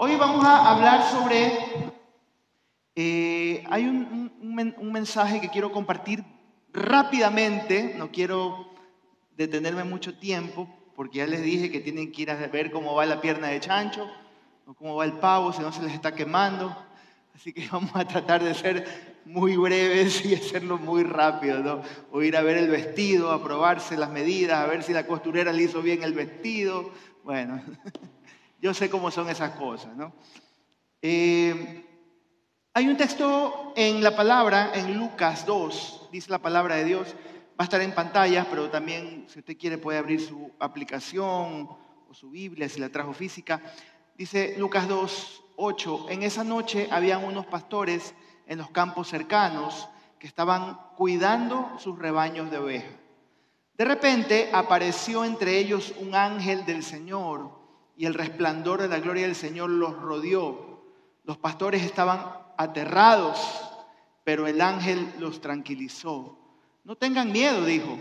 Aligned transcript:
Hoy 0.00 0.14
vamos 0.14 0.44
a 0.44 0.70
hablar 0.70 1.02
sobre, 1.10 1.58
eh, 2.94 3.64
hay 3.68 3.84
un, 3.84 4.30
un 4.40 4.92
mensaje 4.92 5.40
que 5.40 5.48
quiero 5.48 5.72
compartir 5.72 6.24
rápidamente, 6.72 7.96
no 7.98 8.12
quiero 8.12 8.70
detenerme 9.36 9.82
mucho 9.82 10.16
tiempo, 10.16 10.68
porque 10.94 11.18
ya 11.18 11.26
les 11.26 11.42
dije 11.42 11.72
que 11.72 11.80
tienen 11.80 12.12
que 12.12 12.22
ir 12.22 12.30
a 12.30 12.36
ver 12.36 12.70
cómo 12.70 12.94
va 12.94 13.06
la 13.06 13.20
pierna 13.20 13.48
de 13.48 13.58
chancho, 13.58 14.08
o 14.66 14.74
cómo 14.74 14.94
va 14.94 15.04
el 15.04 15.14
pavo, 15.14 15.52
si 15.52 15.62
no 15.62 15.72
se 15.72 15.82
les 15.82 15.92
está 15.92 16.14
quemando. 16.14 16.76
Así 17.34 17.52
que 17.52 17.66
vamos 17.72 17.90
a 17.94 18.06
tratar 18.06 18.44
de 18.44 18.54
ser 18.54 18.86
muy 19.24 19.56
breves 19.56 20.24
y 20.24 20.36
hacerlo 20.36 20.78
muy 20.78 21.02
rápido. 21.02 21.82
O 22.12 22.22
ir 22.22 22.36
a 22.36 22.42
ver 22.42 22.58
el 22.58 22.68
vestido, 22.68 23.32
a 23.32 23.42
probarse 23.42 23.96
las 23.96 24.10
medidas, 24.10 24.60
a 24.60 24.66
ver 24.68 24.84
si 24.84 24.92
la 24.92 25.08
costurera 25.08 25.52
le 25.52 25.64
hizo 25.64 25.82
bien 25.82 26.04
el 26.04 26.12
vestido. 26.12 26.92
Bueno, 27.24 27.60
Yo 28.60 28.74
sé 28.74 28.90
cómo 28.90 29.10
son 29.10 29.28
esas 29.28 29.52
cosas, 29.52 29.96
¿no? 29.96 30.12
Eh, 31.00 31.84
hay 32.74 32.88
un 32.88 32.96
texto 32.96 33.72
en 33.76 34.02
la 34.02 34.16
palabra, 34.16 34.72
en 34.74 34.98
Lucas 34.98 35.46
2, 35.46 36.08
dice 36.10 36.30
la 36.30 36.38
palabra 36.38 36.76
de 36.76 36.84
Dios, 36.84 37.14
va 37.50 37.60
a 37.60 37.64
estar 37.64 37.80
en 37.80 37.92
pantalla, 37.92 38.46
pero 38.48 38.68
también 38.68 39.26
si 39.28 39.40
usted 39.40 39.56
quiere 39.56 39.78
puede 39.78 39.98
abrir 39.98 40.20
su 40.20 40.52
aplicación 40.58 41.68
o 42.08 42.14
su 42.14 42.30
Biblia 42.30 42.68
si 42.68 42.80
la 42.80 42.88
trajo 42.88 43.12
física. 43.12 43.60
Dice 44.16 44.56
Lucas 44.58 44.88
2, 44.88 45.44
8, 45.56 46.06
en 46.10 46.22
esa 46.22 46.44
noche 46.44 46.88
habían 46.90 47.24
unos 47.24 47.46
pastores 47.46 48.14
en 48.46 48.58
los 48.58 48.70
campos 48.70 49.08
cercanos 49.08 49.88
que 50.18 50.26
estaban 50.26 50.78
cuidando 50.96 51.76
sus 51.78 51.98
rebaños 51.98 52.50
de 52.50 52.58
ovejas. 52.58 52.94
De 53.74 53.84
repente 53.84 54.50
apareció 54.52 55.24
entre 55.24 55.58
ellos 55.58 55.94
un 56.00 56.14
ángel 56.14 56.64
del 56.64 56.82
Señor 56.82 57.57
y 57.98 58.06
el 58.06 58.14
resplandor 58.14 58.80
de 58.80 58.88
la 58.88 59.00
gloria 59.00 59.26
del 59.26 59.34
Señor 59.34 59.70
los 59.70 60.00
rodeó. 60.00 60.84
Los 61.24 61.36
pastores 61.36 61.82
estaban 61.82 62.24
aterrados, 62.56 63.40
pero 64.22 64.46
el 64.46 64.60
ángel 64.60 65.14
los 65.18 65.40
tranquilizó. 65.40 66.38
No 66.84 66.94
tengan 66.94 67.32
miedo, 67.32 67.64
dijo. 67.64 67.98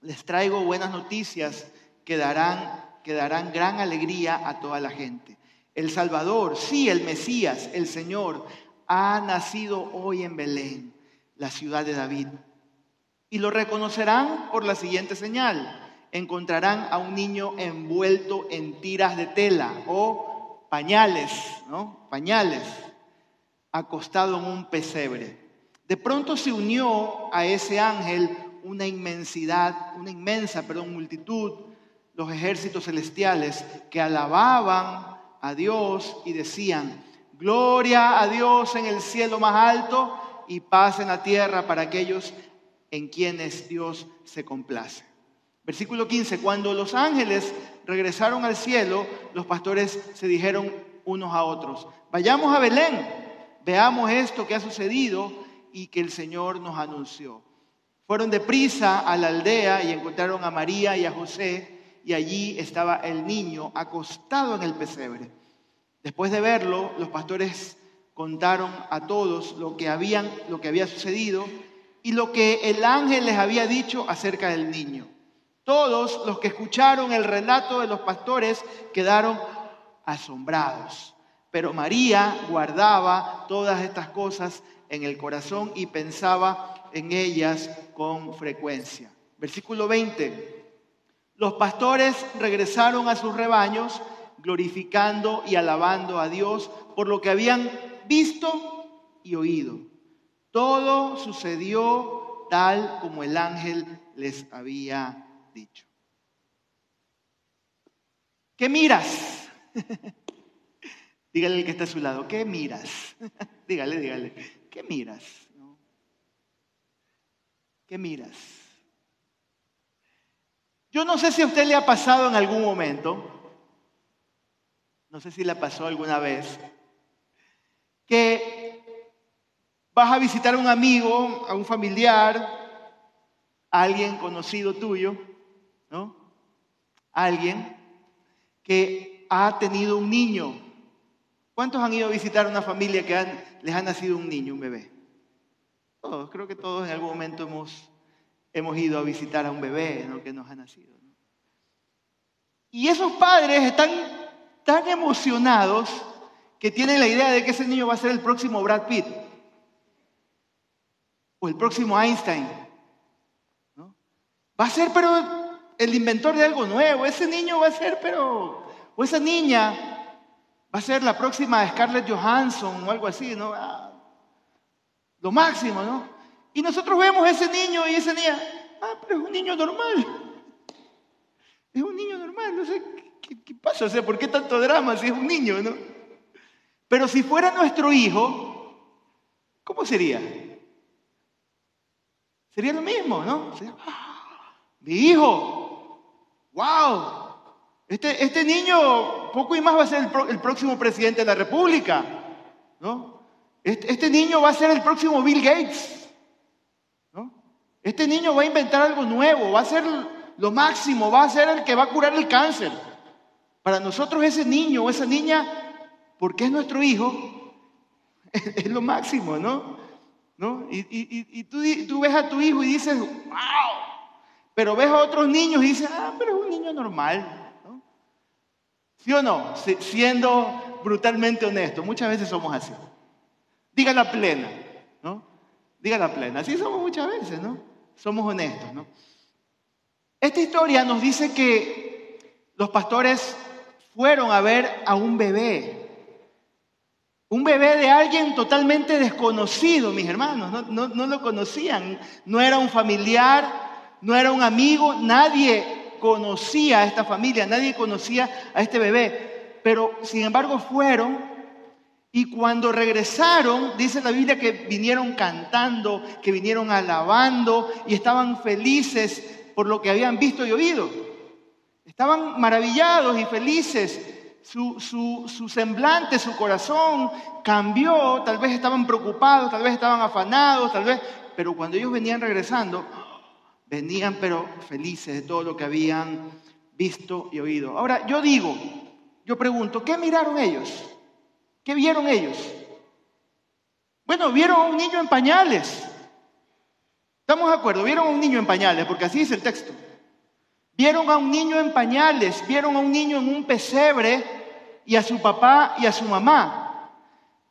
Les 0.00 0.24
traigo 0.24 0.64
buenas 0.64 0.90
noticias 0.90 1.68
que 2.04 2.16
darán, 2.16 2.84
que 3.04 3.12
darán 3.12 3.52
gran 3.52 3.78
alegría 3.78 4.48
a 4.48 4.58
toda 4.58 4.80
la 4.80 4.90
gente. 4.90 5.38
El 5.76 5.92
Salvador, 5.92 6.56
sí, 6.56 6.88
el 6.88 7.04
Mesías, 7.04 7.70
el 7.72 7.86
Señor, 7.86 8.44
ha 8.88 9.22
nacido 9.24 9.92
hoy 9.92 10.24
en 10.24 10.34
Belén, 10.34 10.92
la 11.36 11.50
ciudad 11.50 11.84
de 11.84 11.92
David. 11.92 12.26
Y 13.30 13.38
lo 13.38 13.52
reconocerán 13.52 14.50
por 14.50 14.64
la 14.64 14.74
siguiente 14.74 15.14
señal 15.14 15.83
encontrarán 16.14 16.86
a 16.92 16.98
un 16.98 17.16
niño 17.16 17.54
envuelto 17.58 18.46
en 18.48 18.80
tiras 18.80 19.16
de 19.16 19.26
tela 19.26 19.72
o 19.88 20.64
pañales, 20.70 21.32
¿no? 21.68 22.06
Pañales, 22.08 22.62
acostado 23.72 24.38
en 24.38 24.44
un 24.44 24.70
pesebre. 24.70 25.36
De 25.88 25.96
pronto 25.96 26.36
se 26.36 26.52
unió 26.52 27.34
a 27.34 27.44
ese 27.44 27.80
ángel 27.80 28.30
una 28.62 28.86
inmensidad, 28.86 29.92
una 29.98 30.10
inmensa, 30.10 30.62
perdón, 30.62 30.94
multitud, 30.94 31.52
los 32.14 32.30
ejércitos 32.30 32.84
celestiales 32.84 33.64
que 33.90 34.00
alababan 34.00 35.18
a 35.40 35.54
Dios 35.56 36.16
y 36.24 36.32
decían, 36.32 37.04
gloria 37.32 38.20
a 38.20 38.28
Dios 38.28 38.76
en 38.76 38.86
el 38.86 39.00
cielo 39.00 39.40
más 39.40 39.56
alto 39.56 40.16
y 40.46 40.60
paz 40.60 41.00
en 41.00 41.08
la 41.08 41.24
tierra 41.24 41.66
para 41.66 41.82
aquellos 41.82 42.32
en 42.92 43.08
quienes 43.08 43.68
Dios 43.68 44.06
se 44.22 44.44
complace. 44.44 45.13
Versículo 45.64 46.06
15, 46.06 46.40
cuando 46.40 46.74
los 46.74 46.94
ángeles 46.94 47.54
regresaron 47.86 48.44
al 48.44 48.54
cielo, 48.54 49.06
los 49.32 49.46
pastores 49.46 49.98
se 50.12 50.26
dijeron 50.26 50.70
unos 51.06 51.32
a 51.32 51.44
otros, 51.44 51.86
vayamos 52.12 52.54
a 52.54 52.58
Belén, 52.58 53.06
veamos 53.64 54.10
esto 54.10 54.46
que 54.46 54.54
ha 54.54 54.60
sucedido 54.60 55.32
y 55.72 55.86
que 55.86 56.00
el 56.00 56.10
Señor 56.10 56.60
nos 56.60 56.78
anunció. 56.78 57.42
Fueron 58.06 58.30
deprisa 58.30 59.00
a 59.00 59.16
la 59.16 59.28
aldea 59.28 59.82
y 59.82 59.92
encontraron 59.92 60.44
a 60.44 60.50
María 60.50 60.96
y 60.98 61.06
a 61.06 61.12
José 61.12 62.00
y 62.04 62.12
allí 62.12 62.58
estaba 62.58 62.96
el 62.96 63.26
niño 63.26 63.72
acostado 63.74 64.56
en 64.56 64.62
el 64.62 64.74
pesebre. 64.74 65.30
Después 66.02 66.30
de 66.30 66.42
verlo, 66.42 66.92
los 66.98 67.08
pastores 67.08 67.78
contaron 68.12 68.70
a 68.90 69.06
todos 69.06 69.56
lo 69.56 69.78
que 69.78 69.88
había 69.88 70.86
sucedido 70.86 71.46
y 72.02 72.12
lo 72.12 72.32
que 72.32 72.60
el 72.64 72.84
ángel 72.84 73.24
les 73.24 73.38
había 73.38 73.66
dicho 73.66 74.04
acerca 74.08 74.50
del 74.50 74.70
niño. 74.70 75.13
Todos 75.64 76.26
los 76.26 76.38
que 76.38 76.48
escucharon 76.48 77.12
el 77.12 77.24
relato 77.24 77.80
de 77.80 77.86
los 77.86 78.00
pastores 78.00 78.62
quedaron 78.92 79.40
asombrados. 80.04 81.14
Pero 81.50 81.72
María 81.72 82.36
guardaba 82.50 83.46
todas 83.48 83.80
estas 83.80 84.08
cosas 84.08 84.62
en 84.90 85.04
el 85.04 85.16
corazón 85.16 85.72
y 85.74 85.86
pensaba 85.86 86.90
en 86.92 87.12
ellas 87.12 87.70
con 87.94 88.34
frecuencia. 88.34 89.10
Versículo 89.38 89.88
20. 89.88 90.64
Los 91.36 91.54
pastores 91.54 92.14
regresaron 92.38 93.08
a 93.08 93.16
sus 93.16 93.34
rebaños 93.34 94.02
glorificando 94.38 95.42
y 95.46 95.56
alabando 95.56 96.20
a 96.20 96.28
Dios 96.28 96.70
por 96.94 97.08
lo 97.08 97.20
que 97.20 97.30
habían 97.30 97.70
visto 98.06 99.20
y 99.22 99.34
oído. 99.34 99.78
Todo 100.50 101.16
sucedió 101.16 102.46
tal 102.50 102.98
como 103.00 103.22
el 103.22 103.36
ángel 103.36 103.86
les 104.14 104.46
había 104.52 105.23
dicho. 105.54 105.86
¿Qué 108.56 108.68
miras? 108.68 109.48
dígale 111.32 111.58
al 111.58 111.64
que 111.64 111.70
está 111.70 111.84
a 111.84 111.86
su 111.86 112.00
lado, 112.00 112.28
¿qué 112.28 112.44
miras? 112.44 113.16
dígale, 113.68 113.98
dígale, 113.98 114.68
¿qué 114.70 114.82
miras? 114.82 115.22
¿Qué 117.86 117.98
miras? 117.98 118.36
Yo 120.90 121.04
no 121.04 121.18
sé 121.18 121.32
si 121.32 121.42
a 121.42 121.46
usted 121.46 121.66
le 121.66 121.74
ha 121.74 121.84
pasado 121.84 122.28
en 122.28 122.34
algún 122.34 122.62
momento, 122.62 123.30
no 125.10 125.20
sé 125.20 125.30
si 125.30 125.44
le 125.44 125.54
pasó 125.54 125.86
alguna 125.86 126.18
vez, 126.18 126.58
que 128.06 128.80
vas 129.92 130.12
a 130.12 130.18
visitar 130.18 130.54
a 130.54 130.58
un 130.58 130.68
amigo, 130.68 131.46
a 131.48 131.54
un 131.54 131.64
familiar, 131.64 132.36
a 133.70 133.82
alguien 133.82 134.18
conocido 134.18 134.74
tuyo, 134.74 135.33
¿no? 135.94 136.12
Alguien 137.12 137.76
que 138.64 139.28
ha 139.30 139.60
tenido 139.60 139.96
un 139.96 140.10
niño. 140.10 140.52
¿Cuántos 141.54 141.80
han 141.80 141.94
ido 141.94 142.08
a 142.08 142.10
visitar 142.10 142.48
una 142.48 142.62
familia 142.62 143.06
que 143.06 143.14
les 143.62 143.72
ha 143.72 143.80
nacido 143.80 144.16
un 144.16 144.28
niño, 144.28 144.54
un 144.54 144.60
bebé? 144.60 144.90
Todos, 146.00 146.30
creo 146.30 146.48
que 146.48 146.56
todos 146.56 146.84
en 146.88 146.92
algún 146.92 147.10
momento 147.10 147.44
hemos, 147.44 147.88
hemos 148.52 148.76
ido 148.76 148.98
a 148.98 149.02
visitar 149.02 149.46
a 149.46 149.52
un 149.52 149.60
bebé 149.60 150.04
que 150.24 150.32
nos 150.32 150.50
ha 150.50 150.56
nacido. 150.56 150.92
Y 152.72 152.88
esos 152.88 153.12
padres 153.12 153.62
están 153.62 153.90
tan 154.64 154.88
emocionados 154.88 155.88
que 156.58 156.72
tienen 156.72 156.98
la 156.98 157.06
idea 157.06 157.30
de 157.30 157.44
que 157.44 157.52
ese 157.52 157.68
niño 157.68 157.86
va 157.86 157.94
a 157.94 157.98
ser 157.98 158.10
el 158.10 158.18
próximo 158.18 158.60
Brad 158.64 158.88
Pitt 158.88 159.06
o 161.38 161.46
el 161.46 161.54
próximo 161.54 162.00
Einstein. 162.00 162.48
¿no? 163.76 163.94
Va 164.60 164.64
a 164.64 164.70
ser, 164.70 164.90
pero 164.92 165.43
el 165.78 165.94
inventor 165.94 166.34
de 166.34 166.44
algo 166.44 166.66
nuevo. 166.66 167.06
Ese 167.06 167.26
niño 167.26 167.60
va 167.60 167.68
a 167.68 167.72
ser, 167.72 167.98
pero, 168.00 168.66
o 168.94 169.04
esa 169.04 169.18
niña 169.18 169.94
va 170.74 170.78
a 170.78 170.82
ser 170.82 171.02
la 171.02 171.16
próxima 171.16 171.66
Scarlett 171.68 172.08
Johansson 172.08 172.86
o 172.86 172.90
algo 172.90 173.06
así, 173.06 173.34
¿no? 173.34 173.52
Ah, 173.54 173.92
lo 175.20 175.32
máximo, 175.32 175.82
¿no? 175.82 176.08
Y 176.52 176.62
nosotros 176.62 176.98
vemos 176.98 177.24
a 177.24 177.30
ese 177.30 177.48
niño 177.48 177.86
y 177.88 177.94
esa 177.94 178.12
niña, 178.12 178.38
ah, 178.82 178.94
pero 179.00 179.20
es 179.20 179.26
un 179.26 179.32
niño 179.32 179.56
normal. 179.56 180.06
Es 181.72 181.82
un 181.82 181.96
niño 181.96 182.18
normal, 182.18 182.56
no 182.56 182.64
sé 182.64 182.82
qué, 183.44 183.54
pasa, 183.54 183.86
o 183.86 183.88
sea, 183.88 184.04
¿por 184.04 184.18
qué 184.18 184.28
tanto 184.28 184.60
drama 184.60 184.96
si 184.96 185.06
es 185.06 185.12
un 185.12 185.26
niño, 185.26 185.62
no? 185.62 185.74
Pero 186.86 187.08
si 187.08 187.22
fuera 187.22 187.50
nuestro 187.50 187.92
hijo, 187.92 189.00
¿cómo 189.64 189.84
sería? 189.84 190.20
Sería 192.54 192.72
lo 192.72 192.82
mismo, 192.82 193.24
¿no? 193.24 193.52
Ah, 193.86 194.54
mi 194.80 194.92
hijo, 194.92 195.63
wow, 196.54 197.24
este, 197.88 198.24
este 198.24 198.44
niño 198.44 199.32
poco 199.32 199.54
y 199.54 199.60
más 199.60 199.76
va 199.76 199.82
a 199.82 199.86
ser 199.86 200.10
el, 200.28 200.40
próximo 200.40 200.78
presidente 200.78 201.20
de 201.20 201.26
la 201.26 201.34
República, 201.34 202.04
¿no? 202.80 203.20
Este, 203.62 203.92
este, 203.92 204.10
niño 204.10 204.40
va 204.40 204.50
a 204.50 204.54
ser 204.54 204.70
el 204.70 204.82
próximo 204.82 205.22
Bill 205.22 205.42
Gates, 205.42 206.08
¿no? 207.12 207.32
Este 207.82 208.06
niño 208.06 208.34
va 208.34 208.42
a 208.42 208.46
inventar 208.46 208.82
algo 208.82 209.02
nuevo, 209.02 209.52
va 209.52 209.60
a 209.60 209.64
ser 209.64 209.84
lo 210.36 210.50
máximo, 210.50 211.10
va 211.10 211.24
a 211.24 211.28
ser 211.28 211.48
el 211.48 211.64
que 211.64 211.74
va 211.74 211.84
a 211.84 211.88
curar 211.88 212.14
el 212.14 212.28
cáncer. 212.28 212.72
Para 213.62 213.80
nosotros 213.80 214.22
ese 214.22 214.44
niño 214.44 214.84
o 214.84 214.90
esa 214.90 215.06
niña, 215.06 215.46
porque 216.18 216.44
es 216.44 216.50
nuestro 216.50 216.82
hijo, 216.82 217.52
es, 218.32 218.66
lo 218.66 218.80
máximo, 218.80 219.38
¿no? 219.38 219.78
¿No? 220.36 220.66
Y, 220.70 220.86
y, 220.90 221.44
tú, 221.44 221.62
tú 221.88 222.00
ves 222.00 222.14
a 222.14 222.28
tu 222.28 222.40
hijo 222.40 222.62
y 222.62 222.66
dices, 222.66 222.98
wow, 222.98 223.93
pero 224.54 224.76
ves 224.76 224.88
a 224.88 225.02
otros 225.02 225.28
niños 225.28 225.62
y 225.64 225.68
dices, 225.68 225.90
ah, 225.92 226.14
pero 226.18 226.38
es 226.38 226.44
un 226.44 226.50
niño 226.50 226.72
normal. 226.72 227.52
¿no? 227.64 227.82
¿Sí 228.96 229.12
o 229.12 229.20
no? 229.20 229.54
Siendo 229.80 230.80
brutalmente 230.84 231.44
honesto. 231.44 231.82
Muchas 231.82 232.08
veces 232.08 232.28
somos 232.28 232.54
así. 232.54 232.72
Diga 233.72 233.92
la 233.92 234.10
plena, 234.10 234.48
¿no? 235.02 235.24
Diga 235.80 235.98
la 235.98 236.14
plena. 236.14 236.40
Así 236.40 236.56
somos 236.56 236.80
muchas 236.80 237.08
veces, 237.08 237.40
¿no? 237.40 237.58
Somos 237.96 238.24
honestos, 238.24 238.72
¿no? 238.72 238.86
Esta 240.20 240.40
historia 240.40 240.84
nos 240.84 241.02
dice 241.02 241.34
que 241.34 242.40
los 242.54 242.70
pastores 242.70 243.36
fueron 243.94 244.30
a 244.30 244.40
ver 244.40 244.84
a 244.86 244.94
un 244.94 245.18
bebé. 245.18 245.80
Un 247.28 247.42
bebé 247.42 247.76
de 247.76 247.90
alguien 247.90 248.36
totalmente 248.36 249.00
desconocido, 249.00 249.90
mis 249.90 250.08
hermanos. 250.08 250.68
No, 250.68 250.86
no 250.88 251.06
lo 251.08 251.20
conocían. 251.20 251.98
No 252.24 252.40
era 252.40 252.58
un 252.58 252.68
familiar, 252.68 253.63
no 254.04 254.14
era 254.14 254.30
un 254.30 254.42
amigo. 254.42 254.94
Nadie 254.94 255.96
conocía 255.98 256.80
a 256.80 256.86
esta 256.86 257.04
familia, 257.04 257.46
nadie 257.46 257.74
conocía 257.74 258.30
a 258.54 258.62
este 258.62 258.78
bebé. 258.78 259.60
Pero, 259.64 259.98
sin 260.02 260.22
embargo, 260.22 260.58
fueron 260.58 261.34
y 262.16 262.30
cuando 262.30 262.70
regresaron, 262.70 263.72
dice 263.76 264.00
la 264.00 264.12
Biblia 264.12 264.38
que 264.38 264.52
vinieron 264.52 265.14
cantando, 265.14 266.00
que 266.22 266.30
vinieron 266.30 266.70
alabando 266.70 267.68
y 267.88 267.94
estaban 267.94 268.40
felices 268.40 269.50
por 269.52 269.66
lo 269.66 269.82
que 269.82 269.90
habían 269.90 270.16
visto 270.16 270.46
y 270.46 270.52
oído. 270.52 270.88
Estaban 271.84 272.40
maravillados 272.40 273.18
y 273.18 273.24
felices. 273.24 274.00
Su, 274.42 274.78
su, 274.78 275.48
semblante, 275.48 276.20
su 276.20 276.36
corazón 276.36 277.10
cambió. 277.42 278.22
Tal 278.24 278.38
vez 278.38 278.52
estaban 278.52 278.86
preocupados, 278.86 279.50
tal 279.50 279.64
vez 279.64 279.72
estaban 279.72 280.00
afanados, 280.00 280.72
tal 280.72 280.84
vez... 280.84 281.00
Pero 281.34 281.56
cuando 281.56 281.76
ellos 281.76 281.90
venían 281.90 282.20
regresando, 282.20 282.86
venían 283.74 284.18
pero 284.20 284.48
felices 284.68 285.14
de 285.14 285.22
todo 285.22 285.42
lo 285.42 285.56
que 285.56 285.64
habían 285.64 286.30
visto 286.72 287.28
y 287.32 287.40
oído. 287.40 287.78
Ahora, 287.78 288.06
yo 288.06 288.20
digo, 288.20 288.54
yo 289.24 289.36
pregunto, 289.36 289.84
¿qué 289.84 289.98
miraron 289.98 290.38
ellos? 290.38 290.84
¿Qué 291.62 291.74
vieron 291.74 292.06
ellos? 292.06 292.36
Bueno, 294.06 294.30
vieron 294.32 294.56
a 294.56 294.64
un 294.64 294.76
niño 294.76 295.00
en 295.00 295.08
pañales. 295.08 295.82
¿Estamos 297.20 297.48
de 297.48 297.56
acuerdo? 297.56 297.84
Vieron 297.84 298.06
a 298.06 298.10
un 298.10 298.20
niño 298.20 298.38
en 298.38 298.46
pañales, 298.46 298.84
porque 298.84 299.06
así 299.06 299.20
dice 299.20 299.34
el 299.34 299.42
texto. 299.42 299.72
Vieron 300.76 301.08
a 301.10 301.16
un 301.16 301.30
niño 301.30 301.58
en 301.58 301.72
pañales, 301.72 302.46
vieron 302.46 302.76
a 302.76 302.80
un 302.80 302.92
niño 302.92 303.18
en 303.18 303.34
un 303.34 303.44
pesebre 303.44 304.22
y 304.84 304.96
a 304.96 305.02
su 305.02 305.20
papá 305.22 305.76
y 305.78 305.86
a 305.86 305.92
su 305.92 306.04
mamá. 306.04 306.90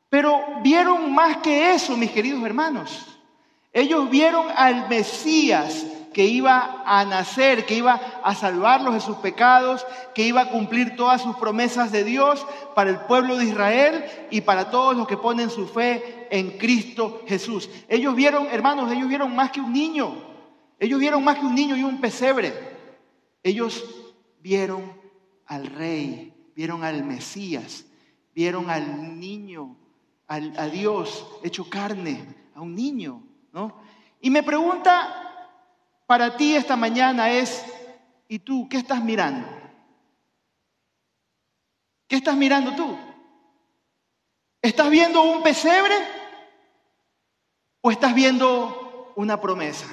Pero 0.09 0.59
vieron 0.61 1.11
más 1.11 1.37
que 1.37 1.73
eso, 1.73 1.97
mis 1.97 2.11
queridos 2.11 2.43
hermanos. 2.43 3.07
Ellos 3.71 4.07
vieron 4.11 4.45
al 4.55 4.87
Mesías 4.87 5.87
que 6.13 6.25
iba 6.25 6.83
a 6.85 7.03
nacer, 7.05 7.65
que 7.65 7.75
iba 7.75 7.99
a 8.23 8.35
salvarlos 8.35 8.93
de 8.93 9.01
sus 9.01 9.17
pecados, 9.17 9.85
que 10.13 10.25
iba 10.25 10.41
a 10.41 10.49
cumplir 10.49 10.95
todas 10.95 11.21
sus 11.21 11.35
promesas 11.35 11.91
de 11.91 12.03
Dios 12.03 12.45
para 12.75 12.89
el 12.89 12.99
pueblo 13.01 13.35
de 13.35 13.45
Israel 13.45 14.05
y 14.29 14.41
para 14.41 14.69
todos 14.69 14.95
los 14.95 15.07
que 15.07 15.17
ponen 15.17 15.49
su 15.49 15.67
fe 15.67 16.27
en 16.31 16.57
Cristo 16.57 17.21
Jesús. 17.27 17.69
Ellos 17.89 18.15
vieron, 18.15 18.47
hermanos, 18.51 18.91
ellos 18.91 19.09
vieron 19.09 19.35
más 19.35 19.51
que 19.51 19.59
un 19.59 19.73
niño. 19.73 20.13
Ellos 20.79 20.99
vieron 20.99 21.23
más 21.23 21.39
que 21.39 21.45
un 21.45 21.55
niño 21.55 21.75
y 21.75 21.83
un 21.83 21.99
pesebre. 21.99 22.53
Ellos 23.41 23.83
vieron 24.39 24.93
al 25.45 25.67
rey, 25.67 26.33
vieron 26.55 26.83
al 26.83 27.03
Mesías, 27.03 27.85
vieron 28.33 28.69
al 28.69 29.19
niño, 29.19 29.75
a 30.27 30.67
Dios 30.67 31.27
hecho 31.43 31.69
carne, 31.69 32.25
a 32.55 32.61
un 32.61 32.75
niño, 32.75 33.21
¿no? 33.51 33.81
Y 34.19 34.29
me 34.29 34.41
pregunta 34.41 35.22
para 36.05 36.37
ti 36.37 36.55
esta 36.55 36.75
mañana 36.75 37.31
es, 37.31 37.63
¿y 38.27 38.39
tú 38.39 38.67
qué 38.69 38.77
estás 38.77 39.03
mirando? 39.03 39.47
¿Qué 42.07 42.17
estás 42.17 42.35
mirando 42.35 42.75
tú? 42.75 42.97
¿Estás 44.61 44.89
viendo 44.89 45.21
un 45.23 45.43
pesebre 45.43 45.95
o 47.81 47.91
estás 47.91 48.13
viendo 48.13 49.13
una 49.15 49.39
promesa? 49.39 49.87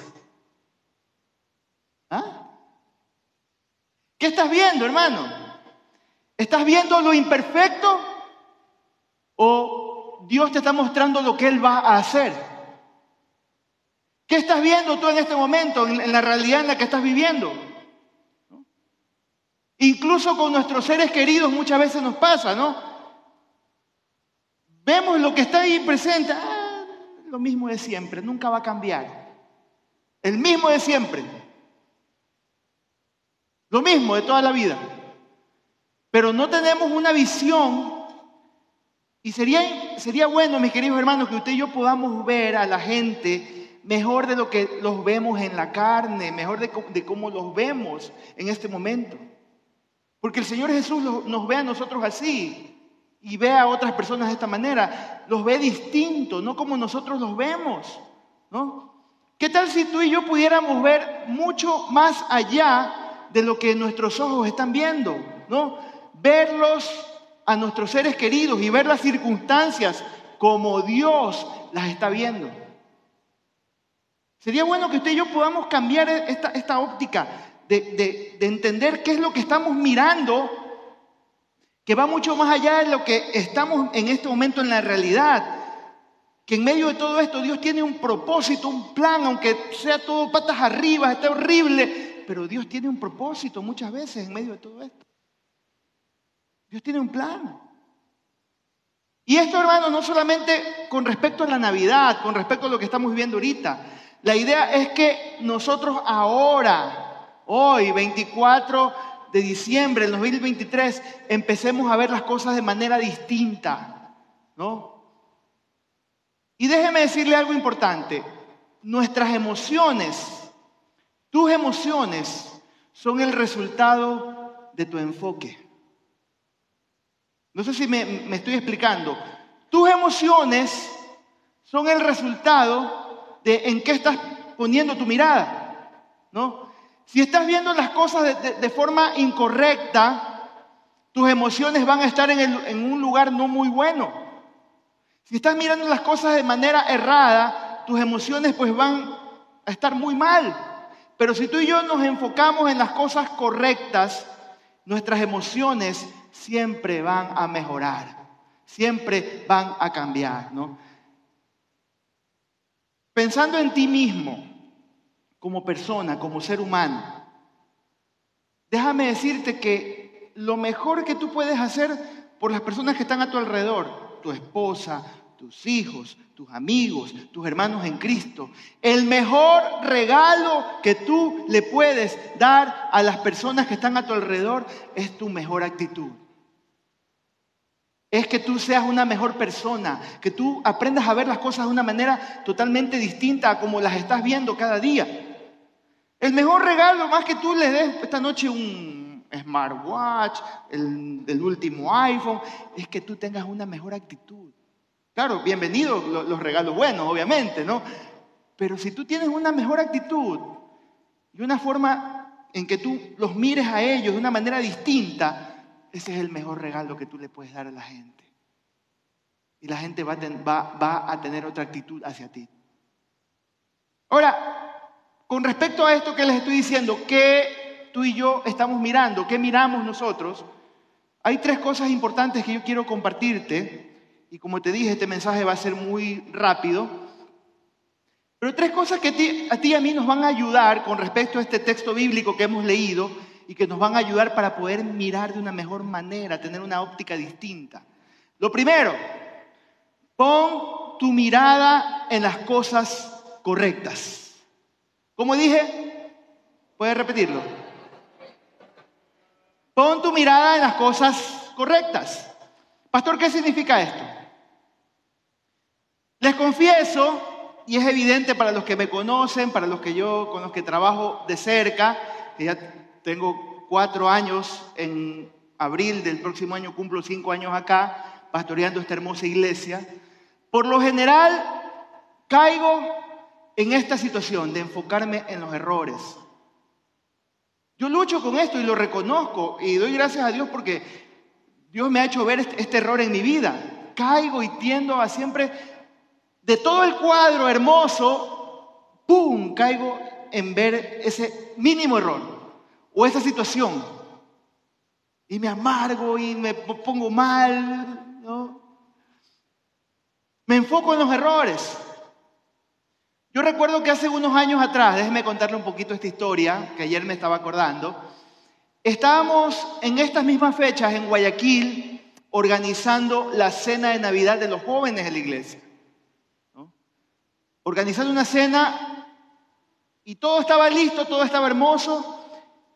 ¿Ah? 2.10 2.48
¿Qué 4.18 4.26
estás 4.26 4.50
viendo, 4.50 4.84
hermano? 4.84 5.26
¿Estás 6.36 6.64
viendo 6.64 7.00
lo 7.00 7.14
imperfecto 7.14 8.00
o 9.36 10.26
Dios 10.28 10.52
te 10.52 10.58
está 10.58 10.72
mostrando 10.72 11.22
lo 11.22 11.36
que 11.36 11.48
Él 11.48 11.64
va 11.64 11.78
a 11.78 11.96
hacer? 11.96 12.50
¿Qué 14.30 14.36
estás 14.36 14.62
viendo 14.62 14.96
tú 15.00 15.08
en 15.08 15.18
este 15.18 15.34
momento, 15.34 15.88
en 15.88 16.12
la 16.12 16.20
realidad 16.20 16.60
en 16.60 16.68
la 16.68 16.78
que 16.78 16.84
estás 16.84 17.02
viviendo? 17.02 17.52
Incluso 19.78 20.36
con 20.36 20.52
nuestros 20.52 20.84
seres 20.84 21.10
queridos 21.10 21.50
muchas 21.50 21.80
veces 21.80 22.00
nos 22.00 22.14
pasa, 22.14 22.54
¿no? 22.54 22.76
Vemos 24.84 25.18
lo 25.18 25.34
que 25.34 25.40
está 25.40 25.62
ahí 25.62 25.80
presente, 25.80 26.32
ah, 26.32 26.84
lo 27.26 27.40
mismo 27.40 27.66
de 27.66 27.76
siempre, 27.76 28.22
nunca 28.22 28.48
va 28.48 28.58
a 28.58 28.62
cambiar. 28.62 29.34
El 30.22 30.38
mismo 30.38 30.68
de 30.68 30.78
siempre. 30.78 31.24
Lo 33.68 33.82
mismo 33.82 34.14
de 34.14 34.22
toda 34.22 34.42
la 34.42 34.52
vida. 34.52 34.78
Pero 36.12 36.32
no 36.32 36.48
tenemos 36.48 36.88
una 36.88 37.10
visión 37.10 38.04
y 39.24 39.32
sería, 39.32 39.98
sería 39.98 40.28
bueno, 40.28 40.60
mis 40.60 40.70
queridos 40.70 41.00
hermanos, 41.00 41.28
que 41.28 41.34
usted 41.34 41.50
y 41.50 41.56
yo 41.56 41.72
podamos 41.72 42.24
ver 42.24 42.54
a 42.54 42.64
la 42.64 42.78
gente 42.78 43.56
mejor 43.82 44.26
de 44.26 44.36
lo 44.36 44.50
que 44.50 44.78
los 44.82 45.04
vemos 45.04 45.40
en 45.40 45.56
la 45.56 45.72
carne, 45.72 46.32
mejor 46.32 46.58
de, 46.58 47.04
cómo 47.04 47.30
los 47.30 47.54
vemos 47.54 48.12
en 48.36 48.48
este 48.48 48.68
momento. 48.68 49.16
Porque 50.20 50.40
el 50.40 50.46
Señor 50.46 50.70
Jesús 50.70 51.02
nos 51.26 51.46
ve 51.48 51.56
a 51.56 51.62
nosotros 51.62 52.04
así 52.04 52.76
y 53.20 53.36
ve 53.36 53.50
a 53.50 53.66
otras 53.66 53.92
personas 53.92 54.28
de 54.28 54.34
esta 54.34 54.46
manera. 54.46 55.24
Los 55.28 55.44
ve 55.44 55.58
distintos, 55.58 56.42
no 56.42 56.56
como 56.56 56.76
nosotros 56.76 57.20
los 57.20 57.36
vemos. 57.36 57.98
¿no? 58.50 58.92
¿Qué 59.38 59.48
tal 59.48 59.68
si 59.68 59.86
tú 59.86 60.02
y 60.02 60.10
yo 60.10 60.26
pudiéramos 60.26 60.82
ver 60.82 61.24
mucho 61.28 61.86
más 61.90 62.24
allá 62.28 63.26
de 63.32 63.42
lo 63.42 63.58
que 63.58 63.74
nuestros 63.74 64.20
ojos 64.20 64.46
están 64.46 64.72
viendo? 64.72 65.16
¿no? 65.48 65.78
Verlos 66.14 67.06
a 67.46 67.56
nuestros 67.56 67.90
seres 67.90 68.16
queridos 68.16 68.60
y 68.60 68.68
ver 68.68 68.86
las 68.86 69.00
circunstancias 69.00 70.04
como 70.38 70.82
Dios 70.82 71.46
las 71.72 71.88
está 71.88 72.08
viendo. 72.10 72.50
Sería 74.40 74.64
bueno 74.64 74.90
que 74.90 74.96
usted 74.96 75.12
y 75.12 75.16
yo 75.16 75.26
podamos 75.26 75.66
cambiar 75.66 76.08
esta, 76.08 76.48
esta 76.48 76.81
óptica 76.81 77.28
de, 77.69 78.37
de 78.40 78.46
entender 78.46 79.02
qué 79.02 79.12
es 79.12 79.20
lo 79.20 79.32
que 79.32 79.40
estamos 79.40 79.75
mirando, 79.75 80.50
que 81.84 81.94
va 81.94 82.06
mucho 82.06 82.34
más 82.34 82.50
allá 82.50 82.78
de 82.78 82.90
lo 82.90 83.04
que 83.04 83.31
estamos 83.34 83.90
en 83.92 84.08
este 84.08 84.28
momento 84.28 84.62
en 84.62 84.70
la 84.70 84.81
realidad. 84.81 85.56
Que 86.47 86.54
en 86.54 86.64
medio 86.64 86.88
de 86.88 86.94
todo 86.94 87.20
esto 87.20 87.42
Dios 87.42 87.61
tiene 87.61 87.82
un 87.82 87.99
propósito, 87.99 88.68
un 88.68 88.94
plan, 88.94 89.25
aunque 89.25 89.56
sea 89.73 90.04
todo 90.04 90.32
patas 90.32 90.59
arriba, 90.59 91.12
esté 91.12 91.28
horrible, 91.28 92.25
pero 92.26 92.49
Dios 92.49 92.66
tiene 92.66 92.88
un 92.88 92.99
propósito 92.99 93.61
muchas 93.61 93.92
veces 93.92 94.26
en 94.26 94.32
medio 94.32 94.52
de 94.52 94.59
todo 94.59 94.82
esto. 94.82 95.06
Dios 96.68 96.82
tiene 96.82 96.99
un 96.99 97.11
plan. 97.11 97.61
Y 99.26 99.37
esto, 99.37 99.61
hermano, 99.61 99.90
no 99.90 100.02
solamente 100.02 100.88
con 100.88 101.04
respecto 101.04 101.44
a 101.44 101.47
la 101.47 101.59
Navidad, 101.59 102.23
con 102.23 102.35
respecto 102.35 102.66
a 102.66 102.70
lo 102.70 102.78
que 102.78 102.87
estamos 102.87 103.11
viviendo 103.11 103.37
ahorita, 103.37 103.87
la 104.22 104.36
idea 104.36 104.72
es 104.74 104.90
que 104.90 105.38
nosotros 105.40 105.98
ahora, 106.04 107.42
hoy, 107.46 107.90
24 107.92 108.92
de 109.32 109.40
diciembre 109.40 110.04
del 110.04 110.12
2023, 110.12 111.02
empecemos 111.28 111.90
a 111.90 111.96
ver 111.96 112.10
las 112.10 112.22
cosas 112.22 112.54
de 112.54 112.62
manera 112.62 112.98
distinta, 112.98 114.14
¿no? 114.56 115.00
Y 116.58 116.66
déjeme 116.66 117.00
decirle 117.00 117.34
algo 117.34 117.54
importante. 117.54 118.22
Nuestras 118.82 119.34
emociones, 119.34 120.50
tus 121.30 121.50
emociones, 121.50 122.60
son 122.92 123.20
el 123.22 123.32
resultado 123.32 124.70
de 124.74 124.84
tu 124.84 124.98
enfoque. 124.98 125.58
No 127.54 127.64
sé 127.64 127.72
si 127.72 127.88
me, 127.88 128.04
me 128.04 128.36
estoy 128.36 128.54
explicando. 128.54 129.16
Tus 129.70 129.88
emociones 129.88 130.90
son 131.62 131.88
el 131.88 132.00
resultado 132.00 133.00
de 133.44 133.62
en 133.64 133.82
qué 133.82 133.92
estás 133.92 134.16
poniendo 134.56 134.97
tu 134.97 135.06
mirada, 135.06 135.90
¿no? 136.32 136.70
Si 137.06 137.20
estás 137.20 137.47
viendo 137.47 137.73
las 137.75 137.90
cosas 137.90 138.40
de, 138.61 138.70
forma 138.70 139.14
incorrecta, 139.16 140.49
tus 141.12 141.28
emociones 141.28 141.85
van 141.85 142.00
a 142.00 142.04
estar 142.04 142.30
en, 142.30 142.40
en 142.40 142.92
un 142.92 143.00
lugar 143.00 143.32
no 143.32 143.49
muy 143.49 143.68
bueno. 143.68 144.12
Si 145.25 145.37
estás 145.37 145.56
mirando 145.56 145.88
las 145.88 146.02
cosas 146.02 146.37
de 146.37 146.44
manera 146.44 146.82
errada, 146.82 147.85
tus 147.87 147.99
emociones 147.99 148.54
pues 148.54 148.75
van 148.75 149.12
a 149.66 149.70
estar 149.70 149.94
muy 149.94 150.14
mal. 150.14 150.54
Pero 151.16 151.35
si 151.35 151.49
tú 151.49 151.59
y 151.59 151.66
yo 151.66 151.82
nos 151.82 152.02
enfocamos 152.04 152.70
en 152.70 152.78
las 152.78 152.92
cosas 152.92 153.28
correctas, 153.30 154.26
nuestras 154.85 155.20
emociones 155.20 156.09
siempre 156.30 157.02
van 157.02 157.30
a 157.37 157.47
mejorar, 157.49 158.06
siempre 158.64 159.44
van 159.49 159.75
a 159.78 159.92
cambiar, 159.92 160.52
¿no? 160.52 160.78
Pensando 163.20 163.58
en 163.58 163.74
ti 163.74 163.86
mismo, 163.86 164.42
como 165.38 165.62
persona, 165.62 166.18
como 166.18 166.40
ser 166.40 166.58
humano, 166.58 167.02
déjame 168.70 169.08
decirte 169.08 169.60
que 169.60 170.32
lo 170.36 170.56
mejor 170.56 171.04
que 171.04 171.14
tú 171.14 171.30
puedes 171.30 171.60
hacer 171.60 171.90
por 172.38 172.50
las 172.50 172.62
personas 172.62 172.96
que 172.96 173.02
están 173.02 173.20
a 173.20 173.30
tu 173.30 173.36
alrededor, 173.36 174.22
tu 174.22 174.32
esposa, 174.32 175.04
tus 175.36 175.66
hijos, 175.66 176.16
tus 176.34 176.48
amigos, 176.48 177.12
tus 177.30 177.46
hermanos 177.46 177.84
en 177.84 177.98
Cristo. 177.98 178.48
El 178.80 179.04
mejor 179.04 179.64
regalo 179.82 180.64
que 180.82 180.94
tú 180.94 181.44
le 181.46 181.60
puedes 181.60 182.18
dar 182.38 182.88
a 182.90 183.02
las 183.02 183.18
personas 183.18 183.66
que 183.66 183.74
están 183.74 183.98
a 183.98 184.06
tu 184.06 184.14
alrededor 184.14 184.64
es 184.94 185.18
tu 185.18 185.28
mejor 185.28 185.62
actitud. 185.62 186.08
Es 188.11 188.26
que 188.26 188.40
tú 188.40 188.59
seas 188.59 188.85
una 188.85 189.05
mejor 189.05 189.35
persona, 189.37 190.00
que 190.21 190.31
tú 190.31 190.61
aprendas 190.64 191.07
a 191.07 191.14
ver 191.14 191.29
las 191.29 191.38
cosas 191.38 191.67
de 191.67 191.71
una 191.71 191.83
manera 191.83 192.43
totalmente 192.45 192.99
distinta 192.99 193.50
a 193.50 193.61
como 193.61 193.81
las 193.81 193.97
estás 193.97 194.23
viendo 194.23 194.57
cada 194.57 194.81
día. 194.81 195.07
El 196.19 196.33
mejor 196.33 196.64
regalo, 196.64 197.09
más 197.09 197.25
que 197.25 197.37
tú 197.37 197.55
le 197.55 197.71
des 197.71 198.02
esta 198.02 198.21
noche 198.21 198.49
un 198.49 199.25
smartwatch, 199.33 200.40
el, 200.71 201.25
el 201.26 201.43
último 201.43 201.95
iPhone, 201.95 202.40
es 202.76 202.88
que 202.88 203.00
tú 203.00 203.17
tengas 203.17 203.45
una 203.45 203.64
mejor 203.64 203.95
actitud. 203.95 204.50
Claro, 205.14 205.43
bienvenidos 205.43 206.07
los, 206.07 206.40
regalos 206.40 206.75
buenos, 206.75 207.07
obviamente, 207.07 207.64
¿no? 207.64 207.83
Pero 208.57 208.79
si 208.79 208.93
tú 208.93 209.05
tienes 209.05 209.29
una 209.29 209.52
mejor 209.52 209.81
actitud 209.81 210.38
y 211.33 211.43
una 211.43 211.59
forma 211.59 212.47
en 212.52 212.67
que 212.67 212.79
tú 212.79 212.99
los 213.19 213.35
mires 213.35 213.67
a 213.67 213.83
ellos 213.83 214.14
de 214.14 214.19
una 214.19 214.31
manera 214.31 214.59
distinta, 214.59 215.50
ese 215.92 216.12
es 216.12 216.20
el 216.20 216.30
mejor 216.30 216.61
regalo 216.61 216.97
que 216.97 217.06
tú 217.06 217.18
le 217.18 217.28
puedes 217.28 217.52
dar 217.52 217.66
a 217.66 217.70
la 217.70 217.82
gente. 217.82 218.25
Y 219.61 219.68
la 219.68 219.76
gente 219.76 220.04
va 220.04 220.14
a, 220.14 221.20
tener 221.20 221.44
otra 221.44 221.64
actitud 221.64 222.02
hacia 222.04 222.28
ti. 222.28 222.49
Ahora, 224.09 224.73
con 225.26 225.44
respecto 225.44 225.85
a 225.85 225.94
esto 225.94 226.14
que 226.14 226.25
les 226.25 226.37
estoy 226.37 226.54
diciendo, 226.54 226.99
¿qué 227.06 227.90
tú 227.92 228.04
y 228.04 228.14
yo 228.14 228.42
estamos 228.47 228.80
mirando? 228.80 229.28
¿Qué 229.28 229.38
miramos 229.38 229.85
nosotros? 229.85 230.44
Hay 231.23 231.38
tres 231.38 231.59
cosas 231.59 231.90
importantes 231.90 232.44
que 232.44 232.54
yo 232.54 232.62
quiero 232.62 232.87
compartirte. 232.87 234.26
Y 234.30 234.38
como 234.38 234.62
te 234.62 234.73
dije, 234.73 234.92
este 234.92 235.06
mensaje 235.06 235.44
va 235.44 235.52
a 235.52 235.56
ser 235.56 235.75
muy 235.75 236.25
rápido. 236.32 236.88
Pero 238.38 238.54
tres 238.54 238.70
cosas 238.70 238.99
que 239.00 239.09
a 239.50 239.61
ti 239.61 239.68
y 239.68 239.75
a 239.75 239.80
mí 239.80 239.92
nos 239.92 240.06
van 240.06 240.25
a 240.25 240.28
ayudar 240.28 240.85
con 240.85 240.97
respecto 240.97 241.38
a 241.38 241.42
este 241.42 241.59
texto 241.59 241.92
bíblico 241.92 242.37
que 242.37 242.44
hemos 242.44 242.64
leído 242.64 243.11
y 243.50 243.54
que 243.57 243.66
nos 243.66 243.80
van 243.80 243.97
a 243.97 243.99
ayudar 243.99 244.33
para 244.33 244.54
poder 244.54 244.85
mirar 244.85 245.33
de 245.33 245.40
una 245.40 245.50
mejor 245.50 245.83
manera, 245.83 246.40
tener 246.40 246.61
una 246.61 246.83
óptica 246.83 247.16
distinta. 247.16 247.83
Lo 248.38 248.52
primero, 248.52 248.95
pon 250.14 250.97
tu 251.00 251.11
mirada 251.11 252.07
en 252.11 252.23
las 252.23 252.37
cosas 252.38 253.25
correctas. 253.42 254.37
¿Cómo 255.16 255.35
dije? 255.35 256.14
¿Puedes 256.78 256.97
repetirlo? 256.97 257.42
Pon 259.75 260.00
tu 260.00 260.12
mirada 260.12 260.54
en 260.54 260.61
las 260.61 260.75
cosas 260.75 261.50
correctas. 261.57 262.30
Pastor, 262.88 263.19
¿qué 263.19 263.30
significa 263.30 263.83
esto? 263.83 264.04
Les 266.21 266.37
confieso, 266.37 267.64
y 267.66 267.78
es 267.78 267.85
evidente 267.85 268.37
para 268.37 268.52
los 268.52 268.62
que 268.62 268.76
me 268.76 268.88
conocen, 268.88 269.50
para 269.50 269.66
los 269.66 269.80
que 269.80 269.92
yo 269.92 270.28
con 270.30 270.40
los 270.40 270.52
que 270.52 270.62
trabajo 270.62 271.25
de 271.26 271.37
cerca, 271.37 271.99
que 272.38 272.45
ya 272.45 272.57
tengo 273.02 273.66
cuatro 273.69 274.09
años, 274.09 274.62
en 274.76 275.33
abril 275.59 276.02
del 276.02 276.21
próximo 276.21 276.54
año 276.54 276.75
cumplo 276.75 277.02
cinco 277.02 277.33
años 277.33 277.54
acá, 277.54 278.28
pastoreando 278.33 278.80
esta 278.80 278.95
hermosa 278.95 279.26
iglesia, 279.26 279.87
por 280.50 280.66
lo 280.66 280.80
general 280.80 281.61
caigo 282.28 282.80
en 283.57 283.73
esta 283.73 283.99
situación 283.99 284.52
de 284.52 284.61
enfocarme 284.61 285.25
en 285.28 285.40
los 285.40 285.52
errores. 285.52 285.97
Yo 287.78 287.88
lucho 287.88 288.23
con 288.23 288.38
esto 288.38 288.59
y 288.59 288.64
lo 288.64 288.75
reconozco 288.75 289.59
y 289.61 289.76
doy 289.76 289.95
gracias 289.95 290.25
a 290.25 290.33
Dios 290.33 290.49
porque 290.50 290.83
Dios 291.71 291.90
me 291.90 292.00
ha 292.00 292.07
hecho 292.07 292.25
ver 292.25 292.40
este, 292.40 292.61
este, 292.61 292.78
error 292.78 293.00
en 293.00 293.12
mi 293.12 293.21
vida. 293.21 293.92
Caigo 293.95 294.42
y 294.42 294.49
tiendo 294.59 295.00
a 295.00 295.09
siempre, 295.09 295.50
de 296.42 296.57
todo 296.57 296.85
el 296.85 296.97
cuadro 296.97 297.49
hermoso, 297.49 299.02
¡pum!, 299.07 299.54
caigo 299.54 299.99
en 300.33 300.54
ver 300.54 301.00
ese 301.04 301.54
mínimo 301.57 301.99
error 301.99 302.39
o 302.92 303.06
esa 303.06 303.20
situación. 303.20 303.85
Y 305.28 305.38
me 305.38 305.49
amargo 305.49 306.18
y 306.18 306.35
me 306.35 306.54
pongo 306.54 307.11
mal, 307.11 308.20
¿no? 308.23 308.61
Me 310.47 310.56
enfoco 310.56 310.92
en 310.92 310.99
los 310.99 311.12
errores. 311.12 311.78
Yo 313.32 313.42
recuerdo 313.42 313.82
que 313.82 313.92
hace 313.92 314.09
unos 314.09 314.35
años 314.35 314.61
atrás, 314.61 314.97
déjeme 314.97 315.23
contarle 315.23 315.56
un 315.56 315.62
poquito 315.62 315.94
esta 315.94 316.09
historia, 316.09 316.75
que 316.76 316.82
ayer 316.82 317.04
me 317.04 317.14
estaba 317.14 317.37
acordando, 317.37 317.94
estábamos 318.82 319.64
en 319.82 319.99
estas 319.99 320.25
mismas 320.25 320.56
fechas 320.56 320.92
en 320.94 321.06
Guayaquil 321.06 322.12
organizando 322.30 323.30
la 323.32 323.52
cena 323.52 323.90
de 323.90 324.00
Navidad 324.00 324.38
de 324.38 324.49
los 324.49 324.62
jóvenes 324.62 325.04
de 325.04 325.11
la 325.12 325.18
iglesia. 325.18 325.61
Organizando 327.62 328.11
una 328.11 328.25
cena 328.25 329.06
y 330.02 330.16
todo 330.16 330.40
estaba 330.40 330.68
listo, 330.68 331.04
todo 331.04 331.23
estaba 331.23 331.47
hermoso, 331.47 332.19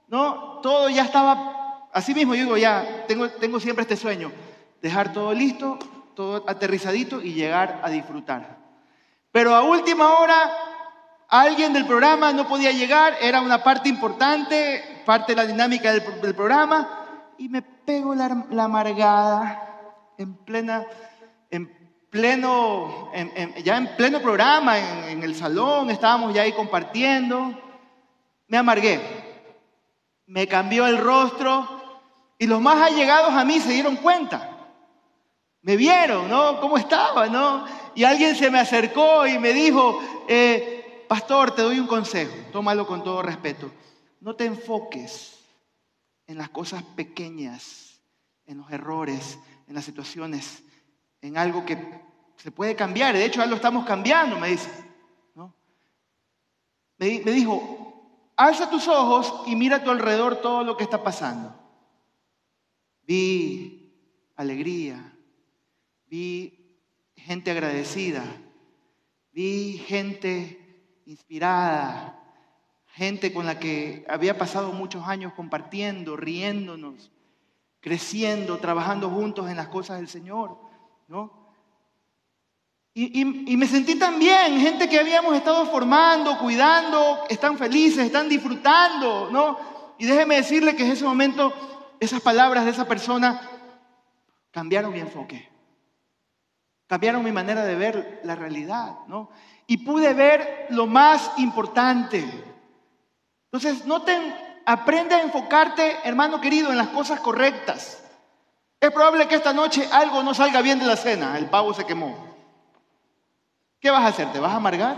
¿no? 0.08 0.61
Todo 0.61 0.88
ya 0.88 1.04
estaba, 1.04 1.88
así 1.92 2.14
mismo 2.14 2.34
yo 2.34 2.44
digo, 2.44 2.56
ya, 2.56 3.04
tengo, 3.06 3.28
tengo 3.30 3.61
siempre 3.61 3.82
este 3.82 3.96
sueño, 3.96 4.30
dejar 4.82 5.12
todo 5.12 5.32
listo, 5.32 5.78
todo 6.14 6.44
aterrizadito 6.49 7.20
y 7.20 7.34
llegar 7.34 7.80
a 7.82 7.90
disfrutar. 7.90 8.56
Pero 9.32 9.54
a 9.54 9.62
última 9.62 10.18
hora, 10.18 10.50
alguien 11.28 11.73
del 11.73 11.87
programa 11.87 12.32
no 12.32 12.46
podía 12.46 12.70
llegar, 12.70 13.16
era 13.20 13.40
una 13.40 13.62
parte 13.62 13.88
importante, 13.88 15.02
parte 15.04 15.32
de 15.32 15.37
la 15.37 15.46
dinámica 15.46 15.92
del, 15.92 16.34
programa, 16.34 17.32
y 17.38 17.49
me 17.49 17.62
pego 17.62 18.14
la, 18.14 18.26
amargada 18.62 20.12
en 20.18 20.37
plena, 20.37 20.84
en 21.50 21.68
pleno, 22.11 23.11
ya 23.64 23.76
en 23.76 23.96
pleno 23.96 24.20
programa, 24.20 24.78
en, 24.78 25.04
en 25.04 25.23
el 25.25 25.34
salón, 25.34 25.90
estábamos 25.90 26.32
ya 26.32 26.42
ahí 26.42 26.52
compartiendo. 26.52 27.61
Me 28.46 28.56
amargué, 28.56 29.24
me 30.26 30.47
cambió 30.47 30.87
el 30.87 30.99
rostro 30.99 31.69
y 32.38 32.47
los 32.47 32.61
más 32.61 32.81
allegados 32.81 33.33
a 33.35 33.45
mí 33.45 33.61
se 33.61 33.73
dieron 33.73 33.97
cuenta. 33.97 34.50
Me 35.62 35.76
vieron, 35.76 36.28
¿no? 36.28 36.61
¿Cómo 36.61 36.76
estaba, 36.76 37.26
no? 37.26 37.64
Y 37.95 38.04
alguien 38.04 38.37
se 38.37 38.50
me 38.50 38.59
acercó 38.59 39.26
y 39.26 39.38
me 39.38 39.52
dijo, 39.52 40.00
eh, 40.28 41.07
pastor, 41.09 41.54
te 41.54 41.62
doy 41.62 41.78
un 41.81 41.87
consejo, 41.87 42.35
tómalo 42.52 42.87
con 42.87 43.02
todo 43.02 43.23
respeto. 43.23 43.71
No 44.21 44.37
te 44.37 44.45
enfoques 44.45 45.38
en 46.26 46.38
las 46.38 46.50
cosas 46.50 46.83
pequeñas, 46.83 48.00
en 48.47 48.59
los 48.59 48.71
errores, 48.71 49.38
en 49.69 49.75
las 49.75 49.85
situaciones, 49.85 50.62
en 51.23 51.38
algo 51.38 51.64
que 51.64 51.78
se 52.37 52.50
puede 52.50 52.76
cambiar. 52.76 53.14
De 53.14 53.25
hecho, 53.25 53.40
ya 53.40 53.47
lo 53.47 53.57
estamos 53.57 53.87
cambiando, 53.87 54.38
me 54.38 54.49
dice. 54.49 54.71
¿no? 55.35 55.54
Me, 56.99 57.23
me 57.25 57.33
dijo, 57.33 57.93
alza 58.37 58.71
tus 58.71 58.88
ojos 58.88 59.43
y 59.47 59.57
mira 59.57 59.76
a 59.76 59.85
tu 59.85 59.91
alrededor 59.91 60.37
todo 60.37 60.64
lo 60.64 60.76
que 60.76 60.85
está 60.85 61.03
pasando. 61.03 61.55
Vi 63.07 63.93
alegría, 64.37 65.17
vi 66.07 66.79
gente 67.17 67.50
agradecida, 67.50 68.25
vi 69.33 69.79
gente 69.87 71.00
inspirada, 71.07 72.21
gente 72.87 73.33
con 73.33 73.47
la 73.47 73.59
que 73.59 74.05
había 74.09 74.38
pasado 74.38 74.73
muchos 74.73 75.07
años 75.07 75.33
compartiendo, 75.35 76.17
riéndonos, 76.17 77.12
creciendo, 77.81 78.59
trabajando 78.59 79.11
juntos 79.11 79.50
en 79.50 79.57
las 79.57 79.69
cosas 79.69 79.99
del 79.99 80.09
Señor, 80.09 80.59
¿no? 81.09 81.43
Y, 82.96 83.56
me 83.56 83.66
sentí 83.66 83.96
también, 83.96 84.60
gente 84.60 84.88
que 84.88 85.00
habíamos 85.00 85.34
estado 85.34 85.66
formando, 85.66 86.38
cuidando, 86.38 87.24
están 87.28 87.58
felices, 87.58 88.06
están 88.06 88.28
disfrutando, 88.28 89.30
¿no? 89.32 89.58
Y 89.98 90.06
déjeme 90.06 90.36
decirle 90.36 90.76
que 90.76 90.84
en 90.84 90.92
ese 90.92 91.04
momento 91.04 91.52
esas 91.98 92.20
palabras 92.20 92.64
de 92.64 92.70
esa 92.70 92.86
persona 92.86 93.50
cambiaron 94.52 94.92
mi 94.92 95.00
enfoque. 95.00 95.50
Cambiaron 96.86 97.24
mi 97.24 97.32
manera 97.32 97.64
de 97.64 97.74
ver 97.74 98.20
la 98.22 98.36
realidad, 98.36 98.98
¿no? 99.08 99.28
Y 99.66 99.78
pude 99.78 100.14
ver 100.14 100.66
lo 100.70 100.86
más 100.86 101.32
importante. 101.38 102.24
Entonces, 103.50 103.86
no 103.86 104.02
te 104.02 104.16
aprende 104.66 105.16
a 105.16 105.22
enfocarte, 105.22 105.96
hermano 106.04 106.40
querido, 106.40 106.70
en 106.70 106.76
las 106.76 106.88
cosas 106.88 107.18
correctas. 107.18 108.04
Es 108.78 108.92
probable 108.92 109.26
que 109.26 109.34
esta 109.34 109.52
noche 109.52 109.88
algo 109.90 110.22
no 110.22 110.32
salga 110.32 110.62
bien 110.62 110.78
de 110.78 110.86
la 110.86 110.96
cena, 110.96 111.36
el 111.38 111.46
pavo 111.46 111.74
se 111.74 111.84
quemó. 111.84 112.34
¿Qué 113.85 113.91
vas 113.91 114.03
a 114.03 114.07
hacer? 114.07 114.33
¿Te 114.33 114.41
vas 114.41 114.50
a 114.50 114.57
amargar? 114.57 114.97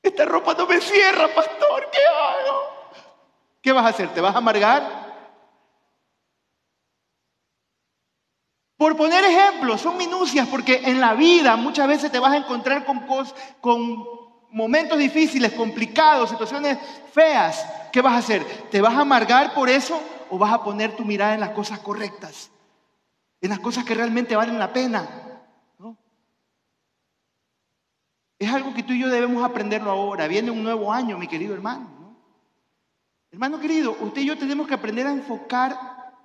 Esta 0.00 0.24
ropa 0.24 0.54
no 0.54 0.64
me 0.68 0.80
cierra, 0.80 1.26
pastor, 1.34 1.90
¿qué 1.90 1.98
hago? 2.06 3.02
¿Qué 3.60 3.72
vas 3.72 3.84
a 3.84 3.88
hacer? 3.88 4.14
¿Te 4.14 4.20
vas 4.20 4.32
a 4.32 4.38
amargar? 4.38 4.84
Por 8.76 8.96
poner 8.96 9.24
ejemplos, 9.24 9.80
son 9.80 9.96
minucias 9.96 10.46
porque 10.46 10.80
en 10.84 11.00
la 11.00 11.14
vida 11.14 11.56
muchas 11.56 11.88
veces 11.88 12.12
te 12.12 12.20
vas 12.20 12.34
a 12.34 12.36
encontrar 12.36 12.84
con, 12.84 13.04
con 13.60 14.06
momentos 14.52 14.96
difíciles, 14.96 15.54
complicados, 15.54 16.30
situaciones 16.30 16.78
feas. 17.12 17.66
¿Qué 17.90 18.00
vas 18.00 18.14
a 18.14 18.18
hacer? 18.18 18.44
¿Te 18.70 18.80
vas 18.80 18.94
a 18.94 19.00
amargar 19.00 19.54
por 19.54 19.68
eso? 19.68 20.00
o 20.30 20.38
vas 20.38 20.52
a 20.52 20.62
poner 20.62 20.94
tu 20.94 21.04
mirada 21.04 21.34
en 21.34 21.40
las 21.40 21.50
cosas 21.50 21.80
correctas? 21.80 22.52
En 23.40 23.50
las 23.50 23.58
cosas 23.58 23.84
que 23.84 23.96
realmente 23.96 24.36
valen 24.36 24.56
la 24.56 24.72
pena. 24.72 25.29
Es 28.40 28.50
algo 28.50 28.72
que 28.72 28.82
tú 28.82 28.94
y 28.94 29.00
yo 29.00 29.10
debemos 29.10 29.44
aprenderlo 29.44 29.90
ahora. 29.90 30.26
Viene 30.26 30.50
un 30.50 30.62
nuevo 30.62 30.90
año, 30.90 31.18
mi 31.18 31.28
querido 31.28 31.52
hermano. 31.52 32.16
Hermano 33.30 33.60
querido, 33.60 33.94
usted 34.00 34.22
y 34.22 34.26
yo 34.26 34.38
tenemos 34.38 34.66
que 34.66 34.72
aprender 34.72 35.06
a 35.06 35.12
enfocar 35.12 35.78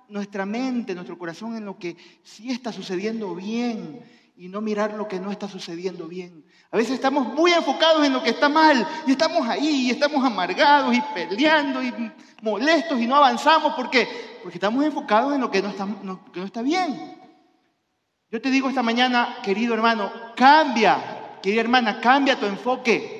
nuestra 0.08 0.46
mente, 0.46 0.94
nuestro 0.94 1.18
corazón 1.18 1.58
en 1.58 1.66
lo 1.66 1.78
que 1.78 1.94
sí 2.22 2.50
está 2.50 2.72
sucediendo 2.72 3.34
bien 3.34 4.00
y 4.34 4.48
no 4.48 4.62
mirar 4.62 4.94
lo 4.94 5.06
que 5.06 5.20
no 5.20 5.30
está 5.30 5.46
sucediendo 5.46 6.08
bien. 6.08 6.42
A 6.70 6.78
veces 6.78 6.94
estamos 6.94 7.34
muy 7.34 7.52
enfocados 7.52 8.02
en 8.06 8.14
lo 8.14 8.22
que 8.22 8.30
está 8.30 8.48
mal 8.48 8.86
y 9.06 9.10
estamos 9.10 9.46
ahí 9.46 9.86
y 9.86 9.90
estamos 9.90 10.24
amargados 10.24 10.96
y 10.96 11.02
peleando 11.14 11.82
y 11.82 11.92
molestos 12.40 12.98
y 12.98 13.06
no 13.06 13.16
avanzamos. 13.16 13.74
¿Por 13.74 13.90
qué? 13.90 14.08
Porque 14.42 14.56
estamos 14.56 14.82
enfocados 14.82 15.34
en 15.34 15.42
lo 15.42 15.50
que 15.50 15.60
no 15.60 15.68
está, 15.68 15.86
que 16.32 16.40
no 16.40 16.46
está 16.46 16.62
bien. 16.62 17.14
Yo 18.30 18.40
te 18.40 18.50
digo 18.50 18.70
esta 18.70 18.82
mañana, 18.82 19.36
querido 19.42 19.74
hermano, 19.74 20.10
cambia, 20.34 21.15
querida 21.42 21.60
hermana, 21.60 22.00
cambia 22.00 22.38
tu 22.38 22.46
enfoque. 22.46 23.16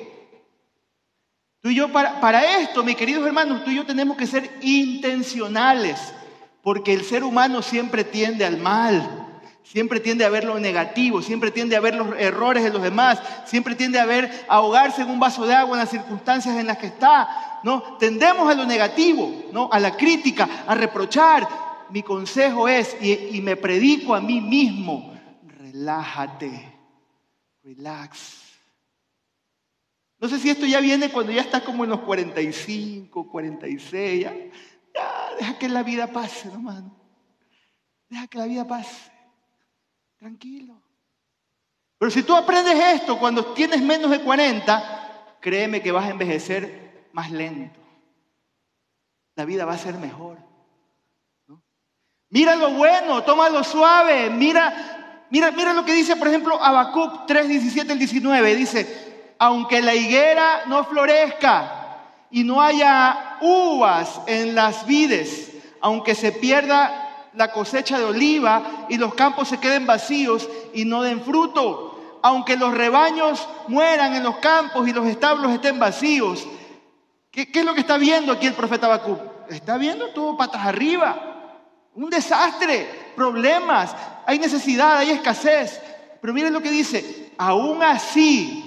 Tú 1.67 1.71
y 1.71 1.75
yo, 1.75 1.91
para, 1.91 2.61
esto, 2.61 2.85
mis 2.85 2.95
queridos 2.95 3.27
hermanos, 3.27 3.65
tú 3.65 3.73
y 3.73 3.75
yo 3.75 3.85
tenemos 3.85 4.17
que 4.17 4.29
ser 4.29 4.49
intencionales, 4.63 6.15
porque 6.63 6.93
el 6.93 7.05
ser 7.05 7.25
humano 7.25 7.61
siempre 7.61 8.05
tiende 8.05 8.45
al 8.45 8.59
mal. 8.59 9.25
Siempre 9.65 9.99
tiende 9.99 10.25
a 10.25 10.29
ver 10.29 10.45
lo 10.45 10.61
negativo, 10.61 11.23
siempre 11.23 11.51
tiende 11.51 11.75
a 11.75 11.81
ver 11.81 11.97
los 11.97 12.17
errores 12.21 12.63
de 12.63 12.71
los 12.71 12.81
demás, 12.81 13.19
siempre 13.47 13.75
tiende 13.75 13.99
a 13.99 14.05
ver 14.05 14.47
ahogarse 14.47 15.03
en 15.03 15.11
un 15.11 15.19
vaso 15.19 15.45
de 15.45 15.57
agua 15.57 15.75
en 15.75 15.81
las 15.81 15.91
circunstancias 15.91 16.57
en 16.57 16.69
las 16.69 16.79
que 16.79 16.87
está, 16.87 17.59
¿no? 17.65 17.83
Tendemos 17.99 18.49
a 18.49 18.55
lo 18.55 18.65
negativo, 18.65 19.47
¿no? 19.51 19.69
A 19.73 19.81
la 19.81 19.97
crítica, 19.97 20.49
a 20.69 20.75
reprochar. 20.77 21.49
Mi 21.91 22.05
consejo 22.05 22.69
es, 22.69 22.97
y 23.01 23.41
me 23.43 23.57
predico 23.57 24.15
a 24.15 24.21
mí 24.21 24.41
mismo, 24.41 25.13
relájate, 25.59 26.76
relax. 27.67 28.45
No 30.19 30.29
sé 30.29 30.39
si 30.39 30.49
esto 30.49 30.65
ya 30.67 30.81
viene 30.81 31.11
cuando 31.11 31.33
ya 31.33 31.43
estás 31.43 31.63
como 31.63 31.83
en 31.85 31.91
los 31.91 32.01
45, 32.01 33.29
46, 33.29 34.23
ya, 34.23 34.33
ya 34.95 35.35
deja 35.39 35.59
que 35.59 35.69
la 35.69 35.83
vida 35.83 36.07
pase, 36.07 36.49
hermano. 36.49 36.97
Deja 38.09 38.29
que 38.29 38.39
la 38.39 38.47
vida 38.47 38.67
pase. 38.67 39.11
Tranquilo. 40.17 40.81
Pero 41.99 42.11
si 42.11 42.23
tú 42.23 42.37
aprendes 42.37 42.79
esto 43.01 43.19
cuando 43.19 43.53
tienes 43.53 43.83
menos 43.83 44.11
de 44.11 44.23
40, 44.23 45.39
créeme 45.41 45.83
que 45.83 45.93
vas 45.93 46.07
a 46.07 46.11
envejecer 46.11 47.09
más 47.13 47.31
lento. 47.33 47.81
La 49.35 49.45
vida 49.45 49.65
va 49.65 49.75
a 49.75 49.79
ser 49.79 49.97
mejor. 49.97 50.39
Mira 52.29 52.57
lo 52.57 52.71
bueno, 52.71 53.23
toma 53.23 53.49
lo 53.49 53.63
suave, 53.63 54.31
mira, 54.31 54.96
mira, 55.31 55.51
mira 55.51 55.73
lo 55.73 55.85
que 55.85 55.95
dice, 55.95 56.17
por 56.17 56.29
ejemplo, 56.29 56.63
Habacuc 56.63 57.27
3, 57.27 57.49
17 57.49 57.93
al 57.93 57.99
19. 57.99 58.55
Dice, 58.55 59.35
aunque 59.39 59.83
la 59.83 59.95
higuera 59.95 60.63
no 60.67 60.85
florezca 60.85 61.99
y 62.31 62.45
no 62.45 62.61
haya 62.61 63.39
uvas 63.41 64.21
en 64.27 64.55
las 64.55 64.87
vides, 64.87 65.53
aunque 65.81 66.15
se 66.15 66.33
pierda 66.33 67.29
la 67.35 67.53
cosecha 67.53 67.99
de 67.99 68.05
oliva 68.05 68.87
y 68.89 68.97
los 68.97 69.15
campos 69.15 69.49
se 69.49 69.59
queden 69.59 69.87
vacíos 69.87 70.49
y 70.73 70.85
no 70.85 71.03
den 71.03 71.21
fruto. 71.21 72.19
Aunque 72.23 72.57
los 72.57 72.75
rebaños 72.75 73.47
mueran 73.69 74.15
en 74.15 74.25
los 74.25 74.39
campos 74.39 74.89
y 74.89 74.93
los 74.93 75.07
establos 75.07 75.53
estén 75.53 75.79
vacíos. 75.79 76.47
¿Qué, 77.31 77.49
es 77.53 77.65
lo 77.65 77.75
que 77.75 77.81
está 77.81 77.99
viendo 77.99 78.33
aquí 78.33 78.47
el 78.47 78.55
profeta 78.55 78.89
Bakú? 78.89 79.19
Está 79.51 79.77
viendo 79.77 80.09
todo 80.09 80.37
patas 80.37 80.65
arriba. 80.65 81.26
Un 81.97 82.11
desastre, 82.11 83.13
problemas, 83.17 83.97
hay 84.27 84.39
necesidad, 84.39 84.99
hay 84.99 85.11
escasez. 85.11 85.81
Pero 86.21 86.35
miren 86.35 86.53
lo 86.53 86.63
que 86.63 86.71
dice, 86.71 87.33
aún 87.39 87.83
así 87.83 88.67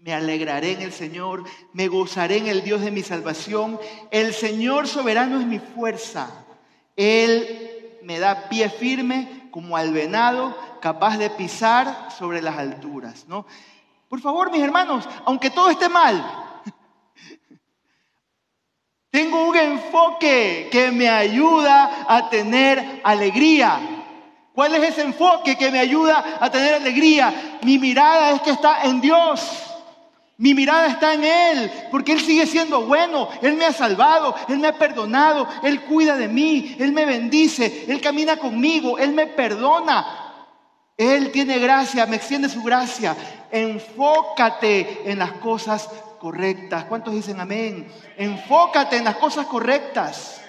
me 0.00 0.14
alegraré 0.14 0.72
en 0.72 0.82
el 0.82 0.92
Señor, 0.92 1.44
me 1.74 1.88
gozaré 1.88 2.38
en 2.38 2.46
el 2.46 2.62
Dios 2.62 2.80
de 2.80 2.90
mi 2.90 3.02
salvación. 3.02 3.78
El 4.10 4.32
Señor 4.32 4.88
soberano 4.88 5.38
es 5.38 5.46
mi 5.46 5.58
fuerza. 5.58 6.30
Él 6.96 7.98
me 8.02 8.18
da 8.18 8.48
pie 8.48 8.70
firme 8.70 9.48
como 9.50 9.76
al 9.76 9.92
venado, 9.92 10.56
capaz 10.80 11.18
de 11.18 11.28
pisar 11.28 12.08
sobre 12.16 12.40
las 12.40 12.56
alturas. 12.56 13.26
¿no? 13.28 13.44
Por 14.08 14.20
favor, 14.20 14.50
mis 14.50 14.62
hermanos, 14.62 15.06
aunque 15.26 15.50
todo 15.50 15.70
esté 15.70 15.88
mal, 15.88 16.49
tengo 19.10 19.48
un 19.48 19.56
enfoque 19.56 20.68
que 20.70 20.90
me 20.92 21.08
ayuda 21.08 22.04
a 22.08 22.30
tener 22.30 23.00
alegría. 23.02 23.80
¿Cuál 24.54 24.74
es 24.76 24.90
ese 24.90 25.02
enfoque 25.02 25.56
que 25.56 25.70
me 25.70 25.80
ayuda 25.80 26.38
a 26.40 26.50
tener 26.50 26.74
alegría? 26.74 27.58
Mi 27.62 27.78
mirada 27.78 28.30
es 28.30 28.42
que 28.42 28.50
está 28.50 28.82
en 28.84 29.00
Dios. 29.00 29.66
Mi 30.36 30.54
mirada 30.54 30.86
está 30.86 31.12
en 31.14 31.24
Él, 31.24 31.72
porque 31.90 32.12
Él 32.12 32.20
sigue 32.20 32.46
siendo 32.46 32.82
bueno. 32.82 33.28
Él 33.42 33.54
me 33.54 33.66
ha 33.66 33.72
salvado, 33.72 34.34
Él 34.48 34.58
me 34.58 34.68
ha 34.68 34.78
perdonado, 34.78 35.46
Él 35.62 35.82
cuida 35.82 36.16
de 36.16 36.28
mí, 36.28 36.76
Él 36.78 36.92
me 36.92 37.04
bendice, 37.04 37.84
Él 37.88 38.00
camina 38.00 38.36
conmigo, 38.36 38.96
Él 38.96 39.12
me 39.12 39.26
perdona. 39.26 40.06
Él 40.96 41.32
tiene 41.32 41.58
gracia, 41.58 42.06
me 42.06 42.16
extiende 42.16 42.48
su 42.48 42.62
gracia. 42.62 43.16
Enfócate 43.50 45.10
en 45.10 45.18
las 45.18 45.32
cosas 45.32 45.88
correctas. 46.20 46.84
¿Cuántos 46.84 47.12
dicen 47.12 47.40
amén? 47.40 47.90
Enfócate 48.16 48.96
en 48.96 49.04
las 49.04 49.16
cosas 49.16 49.46
correctas 49.46 50.40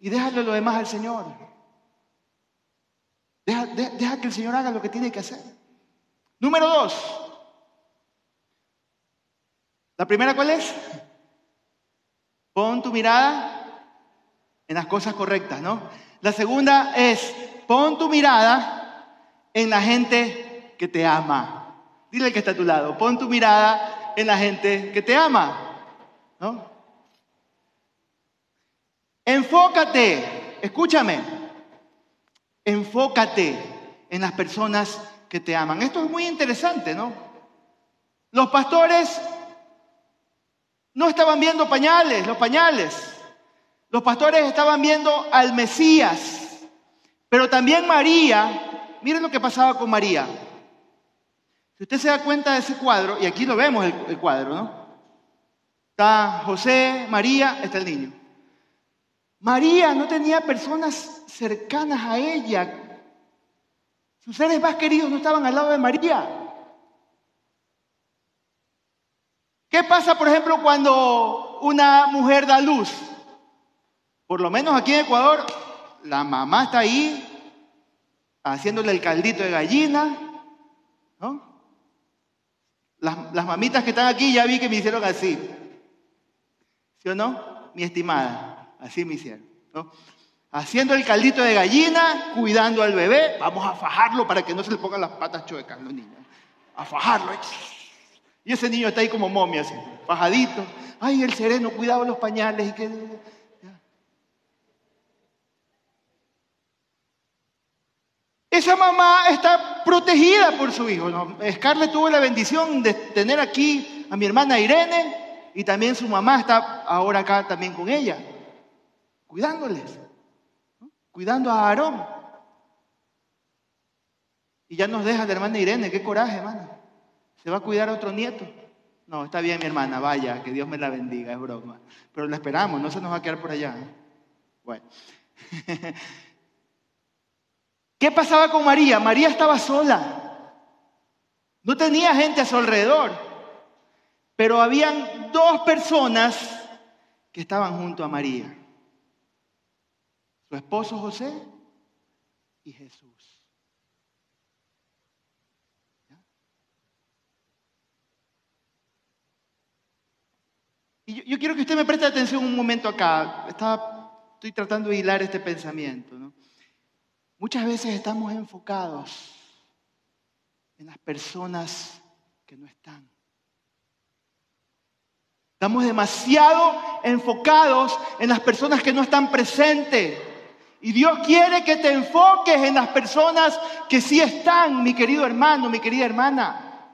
y 0.00 0.08
déjale 0.08 0.42
lo 0.42 0.52
demás 0.52 0.74
al 0.74 0.86
Señor. 0.88 1.26
Deja, 3.46 4.20
que 4.20 4.26
el 4.26 4.32
Señor 4.32 4.56
haga 4.56 4.72
lo 4.72 4.82
que 4.82 4.88
tiene 4.88 5.12
que 5.12 5.20
hacer. 5.20 5.38
Número 6.40 6.68
dos. 6.68 7.20
La 9.96 10.06
primera, 10.06 10.34
¿cuál 10.34 10.50
es? 10.50 10.74
Pon 12.52 12.82
tu 12.82 12.92
mirada 12.92 13.86
en 14.66 14.74
las 14.74 14.86
cosas 14.86 15.14
correctas, 15.14 15.60
¿no? 15.60 15.80
La 16.20 16.32
segunda 16.32 16.94
es, 16.96 17.32
pon 17.68 17.98
tu 17.98 18.08
mirada 18.08 19.48
en 19.54 19.70
la 19.70 19.80
gente 19.80 20.74
que 20.78 20.88
te 20.88 21.06
ama. 21.06 21.58
Dile 22.10 22.32
que 22.32 22.40
está 22.40 22.50
a 22.50 22.56
tu 22.56 22.64
lado, 22.64 22.98
pon 22.98 23.18
tu 23.18 23.28
mirada 23.28 24.01
en 24.16 24.26
la 24.26 24.38
gente 24.38 24.92
que 24.92 25.02
te 25.02 25.16
ama, 25.16 25.78
¿no? 26.38 26.70
Enfócate, 29.24 30.58
escúchame, 30.60 31.20
enfócate 32.64 33.56
en 34.10 34.20
las 34.20 34.32
personas 34.32 35.00
que 35.28 35.40
te 35.40 35.54
aman. 35.56 35.80
Esto 35.82 36.04
es 36.04 36.10
muy 36.10 36.26
interesante, 36.26 36.94
¿no? 36.94 37.12
Los 38.32 38.50
pastores 38.50 39.20
no 40.94 41.08
estaban 41.08 41.40
viendo 41.40 41.68
pañales, 41.68 42.26
los 42.26 42.36
pañales. 42.36 42.94
Los 43.90 44.02
pastores 44.02 44.44
estaban 44.44 44.80
viendo 44.80 45.26
al 45.30 45.54
Mesías. 45.54 46.60
Pero 47.28 47.48
también 47.48 47.86
María, 47.86 48.98
miren 49.02 49.22
lo 49.22 49.30
que 49.30 49.40
pasaba 49.40 49.78
con 49.78 49.88
María. 49.88 50.26
Si 51.82 51.84
usted 51.84 51.98
se 51.98 52.08
da 52.10 52.22
cuenta 52.22 52.52
de 52.52 52.60
ese 52.60 52.76
cuadro, 52.76 53.18
y 53.20 53.26
aquí 53.26 53.44
lo 53.44 53.56
vemos 53.56 53.84
el, 53.84 54.16
cuadro, 54.18 54.54
¿no? 54.54 54.86
Está 55.90 56.42
José, 56.44 57.08
María, 57.10 57.58
está 57.60 57.78
el 57.78 57.84
niño. 57.84 58.12
María 59.40 59.92
no 59.92 60.06
tenía 60.06 60.42
personas 60.42 61.24
cercanas 61.26 62.00
a 62.04 62.18
ella. 62.18 63.02
Sus 64.20 64.36
seres 64.36 64.60
más 64.60 64.76
queridos 64.76 65.10
no 65.10 65.16
estaban 65.16 65.44
al 65.44 65.56
lado 65.56 65.70
de 65.70 65.78
María. 65.78 66.24
¿Qué 69.68 69.82
pasa, 69.82 70.16
por 70.16 70.28
ejemplo, 70.28 70.62
cuando 70.62 71.58
una 71.62 72.06
mujer 72.06 72.46
da 72.46 72.60
luz? 72.60 72.92
Por 74.28 74.40
lo 74.40 74.50
menos 74.50 74.76
aquí 74.76 74.94
en 74.94 75.00
Ecuador, 75.00 75.44
la 76.04 76.22
mamá 76.22 76.62
está 76.62 76.78
ahí 76.78 77.58
haciéndole 78.44 78.92
el 78.92 79.00
caldito 79.00 79.42
de 79.42 79.50
gallina. 79.50 80.21
Las, 83.02 83.44
mamitas 83.44 83.82
que 83.82 83.90
están 83.90 84.06
aquí 84.06 84.32
ya 84.32 84.46
vi 84.46 84.60
que 84.60 84.68
me 84.68 84.76
hicieron 84.76 85.02
así. 85.02 85.36
¿Sí 86.98 87.08
o 87.08 87.16
no? 87.16 87.72
Mi 87.74 87.82
estimada, 87.82 88.76
así 88.78 89.04
me 89.04 89.14
hicieron. 89.14 89.44
Haciendo 90.52 90.94
el 90.94 91.04
caldito 91.04 91.42
de 91.42 91.52
gallina, 91.52 92.32
cuidando 92.36 92.80
al 92.80 92.94
bebé, 92.94 93.38
vamos 93.40 93.66
a 93.66 93.72
fajarlo 93.72 94.24
para 94.28 94.42
que 94.42 94.54
no 94.54 94.62
se 94.62 94.70
le 94.70 94.76
pongan 94.76 95.00
las 95.00 95.10
patas 95.10 95.44
chuecas 95.46 95.80
los 95.80 95.92
niños. 95.92 96.14
A 96.76 96.84
fajarlo. 96.84 97.32
Y 98.44 98.52
ese 98.52 98.70
niño 98.70 98.86
está 98.86 99.00
ahí 99.00 99.08
como 99.08 99.28
momia, 99.28 99.62
así, 99.62 99.74
fajadito. 100.06 100.64
Ay, 101.00 101.24
el 101.24 101.32
sereno, 101.32 101.70
cuidado 101.70 102.04
los 102.04 102.18
pañales. 102.18 102.68
Y 102.68 102.72
que... 102.72 102.88
Esa 108.52 108.76
mamá 108.76 109.30
está 109.30 109.82
protegida 109.82 110.58
por 110.58 110.70
su 110.72 110.86
hijo. 110.90 111.08
¿no? 111.08 111.38
Scarlett 111.52 111.90
tuvo 111.90 112.10
la 112.10 112.20
bendición 112.20 112.82
de 112.82 112.92
tener 112.92 113.40
aquí 113.40 114.06
a 114.10 114.16
mi 114.18 114.26
hermana 114.26 114.60
Irene 114.60 115.50
y 115.54 115.64
también 115.64 115.94
su 115.94 116.06
mamá 116.06 116.40
está 116.40 116.82
ahora 116.82 117.20
acá 117.20 117.48
también 117.48 117.72
con 117.72 117.88
ella, 117.88 118.18
cuidándoles, 119.26 119.98
cuidando 121.10 121.50
a 121.50 121.66
Aarón. 121.66 122.04
Y 124.68 124.76
ya 124.76 124.86
nos 124.86 125.06
deja 125.06 125.24
la 125.24 125.32
hermana 125.32 125.58
Irene, 125.58 125.90
qué 125.90 126.02
coraje, 126.02 126.36
hermana. 126.36 126.68
Se 127.42 127.48
va 127.48 127.56
a 127.56 127.60
cuidar 127.60 127.88
a 127.88 127.94
otro 127.94 128.12
nieto. 128.12 128.46
No, 129.06 129.24
está 129.24 129.40
bien, 129.40 129.60
mi 129.60 129.66
hermana, 129.66 129.98
vaya, 129.98 130.42
que 130.42 130.52
Dios 130.52 130.68
me 130.68 130.76
la 130.76 130.90
bendiga, 130.90 131.32
es 131.32 131.38
broma. 131.38 131.80
Pero 132.14 132.28
la 132.28 132.36
esperamos, 132.36 132.82
no 132.82 132.90
se 132.90 133.00
nos 133.00 133.12
va 133.12 133.16
a 133.16 133.22
quedar 133.22 133.40
por 133.40 133.50
allá. 133.50 133.74
¿eh? 133.78 133.86
Bueno. 134.62 134.84
¿Qué 138.02 138.10
pasaba 138.10 138.50
con 138.50 138.64
María? 138.64 138.98
María 138.98 139.28
estaba 139.28 139.60
sola. 139.60 140.50
No 141.62 141.76
tenía 141.76 142.12
gente 142.16 142.40
a 142.40 142.44
su 142.44 142.56
alrededor. 142.56 143.12
Pero 144.34 144.60
habían 144.60 145.30
dos 145.30 145.60
personas 145.60 146.36
que 147.30 147.42
estaban 147.42 147.78
junto 147.78 148.02
a 148.02 148.08
María. 148.08 148.58
Su 150.48 150.56
esposo 150.56 150.98
José 150.98 151.32
y 152.64 152.72
Jesús. 152.72 153.44
Y 161.06 161.30
yo, 161.30 161.38
quiero 161.38 161.54
que 161.54 161.60
usted 161.60 161.76
me 161.76 161.84
preste 161.84 162.06
atención 162.06 162.44
un 162.44 162.56
momento 162.56 162.88
acá. 162.88 163.46
estoy 163.46 164.50
tratando 164.50 164.88
de 164.88 164.96
hilar 164.96 165.22
este 165.22 165.38
pensamiento. 165.38 166.16
¿no? 166.16 166.41
Muchas 167.42 167.64
veces 167.64 167.92
estamos 167.92 168.30
enfocados 168.30 169.32
en 170.78 170.86
las 170.86 170.96
personas 170.98 172.00
que 172.46 172.56
no 172.56 172.68
están. 172.68 173.10
Estamos 175.54 175.82
demasiado 175.82 176.80
enfocados 177.02 177.98
en 178.20 178.28
las 178.28 178.38
personas 178.38 178.80
que 178.80 178.92
no 178.92 179.02
están 179.02 179.28
presentes. 179.32 180.22
Y 180.82 180.92
Dios 180.92 181.18
quiere 181.26 181.64
que 181.64 181.78
te 181.78 181.92
enfoques 181.92 182.62
en 182.62 182.76
las 182.76 182.90
personas 182.90 183.58
que 183.88 184.00
sí 184.00 184.20
están, 184.20 184.80
mi 184.84 184.94
querido 184.94 185.26
hermano, 185.26 185.68
mi 185.68 185.80
querida 185.80 186.04
hermana. 186.04 186.92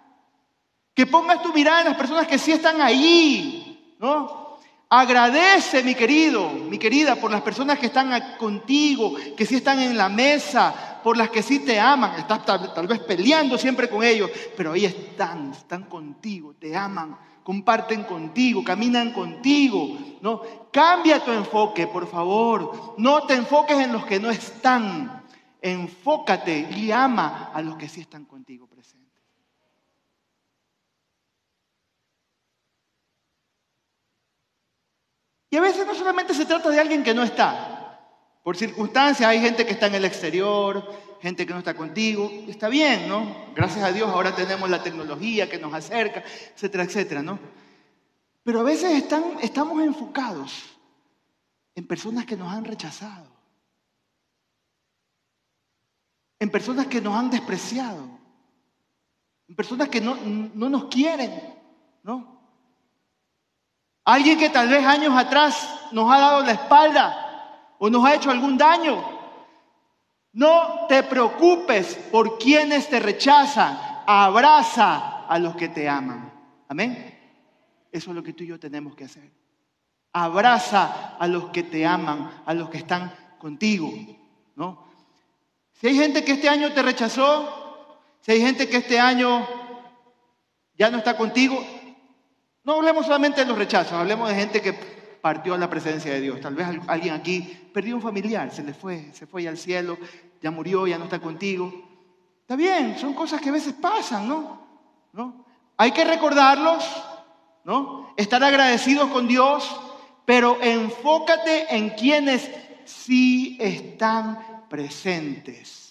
Que 0.95 1.05
pongas 1.05 1.43
tu 1.43 1.53
mirada 1.53 1.83
en 1.83 1.89
las 1.89 1.97
personas 1.99 2.27
que 2.27 2.39
sí 2.39 2.53
están 2.53 2.81
ahí, 2.81 3.97
¿no? 3.99 4.48
Agradece, 4.91 5.83
mi 5.83 5.95
querido, 5.95 6.49
mi 6.49 6.79
querida, 6.79 7.17
por 7.17 7.31
las 7.31 7.43
personas 7.43 7.79
que 7.79 7.87
están 7.87 8.37
contigo, 8.39 9.17
que 9.37 9.45
sí 9.45 9.57
están 9.57 9.81
en 9.81 9.99
la 9.99 10.09
mesa, 10.09 11.01
por 11.05 11.15
las 11.19 11.29
que 11.29 11.43
sí 11.43 11.59
te 11.59 11.79
aman. 11.79 12.19
Estás 12.19 12.47
tal, 12.47 12.87
vez 12.87 13.01
peleando 13.01 13.59
siempre 13.59 13.91
con 13.91 14.03
ellos, 14.03 14.31
pero 14.57 14.73
ahí 14.73 14.87
están, 14.87 15.51
están 15.51 15.85
contigo, 15.85 16.55
te 16.55 16.75
aman, 16.75 17.19
comparten 17.43 18.05
contigo, 18.05 18.65
caminan 18.65 19.13
contigo. 19.13 19.99
¿no? 20.23 20.41
Cambia 20.73 21.23
tu 21.23 21.33
enfoque, 21.33 21.87
por 21.87 22.07
favor. 22.07 22.95
No 22.97 23.27
te 23.27 23.35
enfoques 23.35 23.79
en 23.79 23.93
los 23.93 24.07
que 24.07 24.19
no 24.19 24.31
están. 24.31 25.23
Enfócate 25.61 26.67
y 26.75 26.93
ama 26.93 27.51
a 27.53 27.61
los 27.61 27.77
que 27.77 27.89
sí 27.89 28.01
están 28.01 28.25
contigo 28.25 28.67
presentes. 28.67 28.98
Y 35.51 35.57
a 35.57 35.61
veces 35.61 35.87
no 35.87 35.95
solamente 35.95 36.35
se 36.35 36.45
trata 36.45 36.69
de 36.71 36.81
alguien 36.81 37.03
que 37.03 37.15
no 37.15 37.23
está. 37.23 37.79
Por 38.43 38.57
circunstancias 38.57 39.29
hay 39.29 39.41
gente 39.41 39.65
que 39.65 39.73
está 39.73 39.87
en 39.87 39.95
el 39.95 40.05
exterior, 40.05 41.19
gente 41.21 41.47
que 41.47 41.53
no 41.53 41.59
está 41.59 41.75
contigo. 41.75 42.31
Está 42.47 42.69
bien, 42.69 43.09
¿no? 43.09 43.53
Gracias 43.55 43.85
a 43.85 43.93
Dios 43.93 44.09
ahora 44.09 44.35
tenemos 44.35 44.69
la 44.69 44.83
tecnología 44.83 45.49
que 45.49 45.59
nos 45.59 45.73
acerca, 45.73 46.23
etcétera, 46.55 46.85
etcétera, 46.85 47.23
¿no? 47.23 47.39
Pero 48.43 48.61
a 48.61 48.63
veces 48.63 48.93
estamos 49.43 49.85
enfocados 49.85 50.65
en 51.75 51.87
personas 51.87 52.25
que 52.25 52.37
nos 52.37 52.53
han 52.53 52.65
rechazado, 52.65 53.27
en 56.39 56.51
personas 56.51 56.87
que 56.87 57.01
nos 57.01 57.15
han 57.15 57.31
despreciado, 57.31 58.19
en 59.49 59.55
personas 59.55 59.89
que 59.89 60.01
no, 60.01 60.17
no 60.17 60.69
nos 60.69 60.87
quieren, 60.87 61.33
¿no? 62.03 62.38
Alguien 64.09 64.39
que 64.39 64.49
tal 64.49 64.71
vez 64.71 64.87
años 64.87 65.15
atrás 65.15 65.69
nos 65.93 66.11
ha 66.11 66.19
dado 66.19 66.43
la 66.43 66.53
espalda 66.53 67.75
o 67.79 67.91
nos 67.91 68.03
ha 68.07 68.15
hecho 68.15 68.31
algún 68.31 68.57
daño. 68.57 69.05
No 70.33 70.87
te 70.89 71.03
preocupes 71.03 71.95
por 72.11 72.39
quienes 72.39 72.89
te 72.89 73.01
rechazan. 73.01 73.79
Abraza 74.07 75.27
a 75.27 75.39
los 75.39 75.55
que 75.57 75.69
te 75.69 75.91
aman. 75.91 76.33
Amén. 76.69 77.19
Eso 77.93 78.11
es 78.11 78.17
lo 78.17 78.23
que 78.23 78.33
tú 78.33 78.45
y 78.45 78.47
yo 78.47 78.59
tenemos 78.59 78.97
que 78.97 79.05
hacer. 79.05 79.31
Abraza 80.15 81.17
a 81.19 81.27
los 81.27 81.51
que 81.51 81.65
te 81.65 81.85
aman, 81.85 82.31
a 82.47 82.55
los 82.55 82.71
que 82.71 82.79
están 82.79 83.13
contigo. 83.39 83.93
¿no? 84.57 84.87
Si 85.75 85.87
hay 85.87 85.97
gente 85.97 86.25
que 86.25 86.33
este 86.33 86.49
año 86.49 86.73
te 86.73 86.81
rechazó, 86.81 88.01
si 88.23 88.33
hay 88.33 88.41
gente 88.41 88.71
que 88.71 88.79
este 88.79 88.99
año 88.99 89.47
ya 90.79 90.91
no 90.91 90.97
está 90.97 91.15
contigo, 91.15 91.63
no 92.69 92.75
hablemos 92.75 93.07
solamente 93.07 93.41
de 93.41 93.47
los 93.47 93.57
rechazos, 93.57 93.95
hablemos 93.95 94.29
de 94.29 94.35
gente 94.35 94.61
que 94.61 94.75
partió 94.75 95.55
a 95.55 95.59
la 95.59 95.71
presencia 95.71 96.13
de 96.13 96.21
Dios. 96.21 96.39
Tal 96.39 96.55
vez 96.55 96.69
alguien 96.87 97.15
aquí 97.15 97.41
perdió 97.73 97.97
un 97.97 98.03
familiar, 98.03 98.51
se 98.53 98.63
le 98.63 98.75
fue, 98.75 99.11
se 99.15 99.27
fue 99.27 99.49
al 99.49 99.57
cielo, 99.57 99.97
ya 100.43 100.51
murió, 100.51 100.87
ya 100.87 100.99
no 100.99 101.05
está 101.05 101.19
contigo. 101.19 101.73
Está 102.43 102.57
bien, 102.57 102.99
son 102.99 103.15
cosas 103.15 103.41
que 103.41 103.49
a 103.49 103.53
veces 103.53 103.73
pasan, 103.73 104.29
¿no? 104.29 104.67
¿No? 105.15 105.47
Hay 105.79 105.93
que 105.93 106.05
recordarlos, 106.05 106.85
¿no? 107.65 108.13
Estar 108.19 108.45
agradecidos 108.45 109.09
con 109.09 109.27
Dios, 109.27 109.67
pero 110.27 110.59
enfócate 110.61 111.75
en 111.75 111.89
quienes 111.89 112.51
sí 112.85 113.57
están 113.59 114.67
presentes 114.69 115.89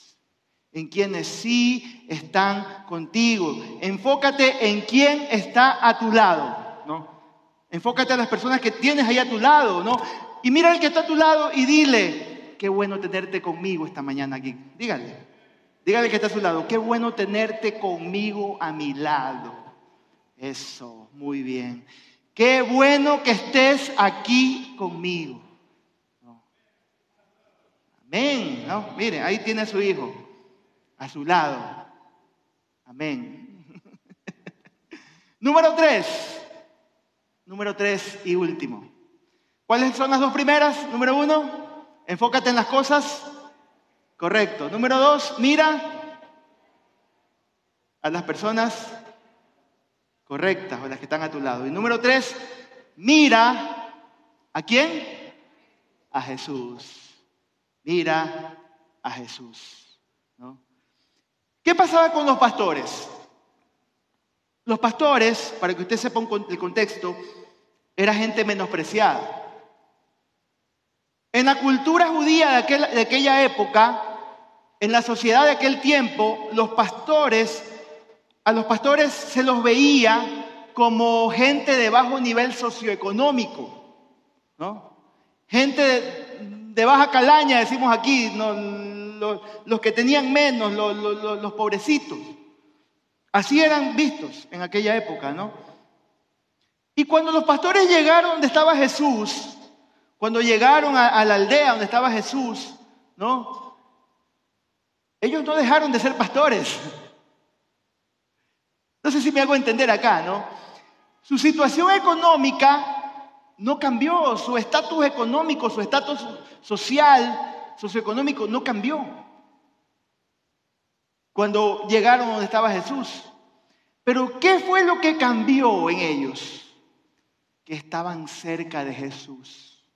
en 0.74 0.90
quienes 0.90 1.28
sí 1.28 2.06
están 2.08 2.86
contigo. 2.88 3.56
Enfócate 3.82 4.70
en 4.70 4.82
quién 4.82 5.28
está 5.32 5.88
a 5.88 5.98
tu 5.98 6.12
lado. 6.12 6.67
¿No? 6.88 7.18
Enfócate 7.70 8.14
a 8.14 8.18
las 8.18 8.28
personas 8.28 8.62
que 8.62 8.72
tienes 8.72 9.06
ahí 9.06 9.18
a 9.18 9.30
tu 9.30 9.38
lado, 9.38 9.84
¿no? 9.84 10.02
Y 10.42 10.52
mira 10.52 10.72
al 10.72 10.80
que 10.80 10.88
está 10.88 11.02
a 11.02 11.06
tu 11.06 11.16
lado 11.16 11.52
y 11.54 11.66
dile, 11.66 12.56
qué 12.58 12.70
bueno 12.70 13.00
tenerte 13.00 13.42
conmigo 13.42 13.86
esta 13.86 14.02
mañana 14.02 14.38
aquí. 14.38 14.56
Dígale, 14.78 15.16
dígale 15.86 16.10
que 16.10 16.16
está 16.16 16.28
a 16.28 16.32
su 16.32 16.40
lado, 16.40 16.68
qué 16.68 16.78
bueno 16.78 17.14
tenerte 17.14 17.78
conmigo 17.78 18.58
a 18.62 18.72
mi 18.72 18.94
lado. 18.94 19.54
Eso, 20.38 21.10
muy 21.14 21.44
bien. 21.44 21.86
Qué 22.34 22.62
bueno 22.62 23.24
que 23.24 23.32
estés 23.32 23.92
aquí 23.98 24.76
conmigo. 24.78 25.42
Amén. 28.06 28.64
¿no? 28.68 28.94
Mire, 28.96 29.22
ahí 29.22 29.40
tiene 29.40 29.62
a 29.62 29.66
su 29.66 29.82
hijo, 29.82 30.14
a 30.98 31.10
su 31.10 31.26
lado. 31.26 31.88
Amén. 32.86 33.66
Número 35.40 35.74
tres, 35.76 36.06
Número 37.48 37.78
tres 37.78 38.20
y 38.26 38.36
último. 38.36 38.92
¿Cuáles 39.66 39.96
son 39.96 40.12
las 40.12 40.20
dos 40.20 40.34
primeras? 40.34 40.86
Número 40.90 41.16
uno, 41.16 41.86
enfócate 42.06 42.50
en 42.50 42.58
las 42.58 42.66
cosas. 42.66 43.24
Correcto. 44.18 44.70
Número 44.70 44.98
dos, 44.98 45.36
mira 45.40 45.82
a 48.02 48.10
las 48.10 48.24
personas 48.24 48.94
correctas 50.26 50.78
o 50.84 50.90
las 50.90 51.00
que 51.00 51.06
están 51.06 51.24
a 51.24 51.32
tu 51.32 51.40
lado. 51.40 51.66
Y 51.66 51.72
número 51.72 52.02
tres, 52.02 52.36
mira 52.98 53.94
a 54.52 54.62
quién? 54.62 55.08
A 56.12 56.22
Jesús. 56.22 57.16
Mira 57.84 58.58
a 59.02 59.12
Jesús. 59.12 60.02
¿Qué 61.64 61.74
pasaba 61.74 62.12
con 62.12 62.26
los 62.26 62.38
pastores? 62.38 63.10
Los 64.68 64.80
pastores, 64.80 65.54
para 65.62 65.74
que 65.74 65.84
usted 65.84 65.96
sepa 65.96 66.20
el 66.20 66.60
contexto, 66.60 67.16
era 67.96 68.14
gente 68.14 68.44
menospreciada. 68.44 69.62
En 71.32 71.46
la 71.46 71.56
cultura 71.60 72.10
judía 72.10 72.62
de, 72.68 73.00
aquella 73.00 73.46
época, 73.46 74.04
en 74.82 74.92
la 74.92 75.02
sociedad 75.02 75.46
de 75.46 75.52
aquel 75.52 75.80
tiempo, 75.80 76.50
los 76.52 76.72
pastores, 76.72 77.64
a 78.44 78.52
los 78.52 78.66
pastores 78.66 79.14
se 79.14 79.42
los 79.42 79.64
veía 79.64 80.20
como 80.74 81.30
gente 81.30 81.78
de 81.78 81.90
bajo 81.90 82.20
nivel 82.20 82.54
socioeconómico. 82.54 83.70
Gente 85.48 86.42
de, 86.42 86.86
baja 86.86 87.10
calaña, 87.10 87.60
decimos 87.60 87.98
aquí, 87.98 88.34
los, 88.36 89.80
que 89.80 89.94
tenían 89.94 90.34
menos, 90.34 90.74
los 90.74 91.54
pobrecitos. 91.54 92.18
Así 93.38 93.62
eran 93.62 93.96
vistos 93.96 94.48
en 94.50 94.64
aquella 94.64 94.96
época, 94.96 95.32
¿no? 95.32 95.52
Y 96.96 97.06
cuando 97.06 97.32
los 97.32 97.44
pastores 97.44 97.88
llegaron 97.88 98.32
donde 98.32 98.48
estaba 98.48 98.76
Jesús, 98.76 99.56
cuando 100.18 100.42
llegaron 100.42 100.98
a, 100.98 101.24
la 101.24 101.36
aldea 101.36 101.70
donde 101.70 101.86
estaba 101.86 102.10
Jesús, 102.10 102.74
¿no? 103.16 103.78
Ellos 105.22 105.44
no 105.44 105.54
dejaron 105.54 105.92
de 105.92 106.00
ser 106.00 106.18
pastores. 106.18 106.80
No 109.04 109.12
sé 109.12 109.22
si 109.22 109.32
me 109.32 109.42
hago 109.42 109.54
entender 109.54 109.92
acá, 109.92 110.24
¿no? 110.24 110.44
Su 111.22 111.38
situación 111.38 111.92
económica 111.92 113.54
no 113.60 113.78
cambió, 113.78 114.36
su 114.36 114.58
estatus 114.58 115.06
económico, 115.06 115.70
su 115.70 115.80
estatus 115.80 116.26
social, 116.64 117.76
socioeconómico 117.78 118.48
no 118.48 118.64
cambió. 118.64 119.27
Cuando 121.38 121.86
llegaron 121.88 122.30
donde 122.30 122.46
estaba 122.46 122.72
Jesús. 122.72 123.24
Pero 124.04 124.40
¿qué 124.40 124.58
fue 124.58 124.84
lo 124.84 125.00
que 125.00 125.18
cambió 125.18 125.88
en 125.88 126.00
ellos? 126.00 126.66
Que 127.64 127.76
estaban 127.76 128.28
cerca 128.28 128.84
de 128.84 128.92
Jesús. 128.92 129.88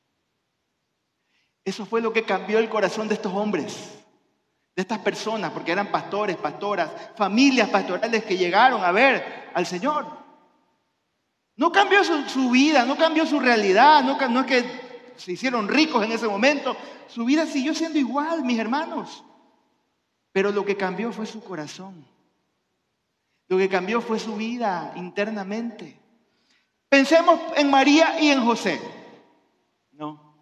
Eso 1.65 1.88
fue 1.88 1.99
lo 1.99 2.13
que 2.13 2.25
cambió 2.25 2.60
el 2.60 2.69
corazón 2.69 3.08
de 3.08 3.15
estos 3.15 3.34
hombres, 3.34 4.04
de 4.75 4.84
estas 4.84 4.99
personas, 4.99 5.49
porque 5.49 5.71
eran 5.71 5.91
pastores, 5.91 6.38
pastoras, 6.38 6.91
familias 7.17 7.69
pastorales 7.69 8.23
que 8.23 8.38
llegaron 8.38 8.84
a 8.84 8.91
ver 8.91 9.49
al 9.56 9.65
Señor. 9.65 10.06
No 11.56 11.71
cambió 11.71 12.04
su, 12.04 12.51
vida, 12.51 12.86
no 12.86 12.95
cambió 12.95 13.25
su 13.25 13.39
realidad, 13.39 14.04
no, 14.04 14.15
no 14.30 14.41
es 14.41 14.45
que 14.45 15.13
se 15.15 15.32
hicieron 15.32 15.67
ricos 15.67 16.06
en 16.06 16.12
ese 16.12 16.27
momento, 16.27 16.77
su 17.08 17.25
vida 17.25 17.47
siguió 17.47 17.73
siendo 17.73 17.97
igual, 17.97 18.43
mis 18.43 18.60
hermanos. 18.60 19.23
Pero 20.32 20.52
lo 20.52 20.65
que 20.65 20.78
cambió 20.78 21.12
fue 21.12 21.26
su 21.26 21.44
corazón. 21.44 22.06
Lo 23.48 23.58
que 23.58 23.67
cambió 23.67 24.02
fue 24.02 24.17
su 24.17 24.36
vida 24.36 24.94
internamente. 24.96 26.00
Pensemos 26.88 27.39
en 27.56 27.70
María 27.70 28.20
y 28.20 28.30
en 28.30 28.46
José. 28.46 28.82
No. 29.91 30.36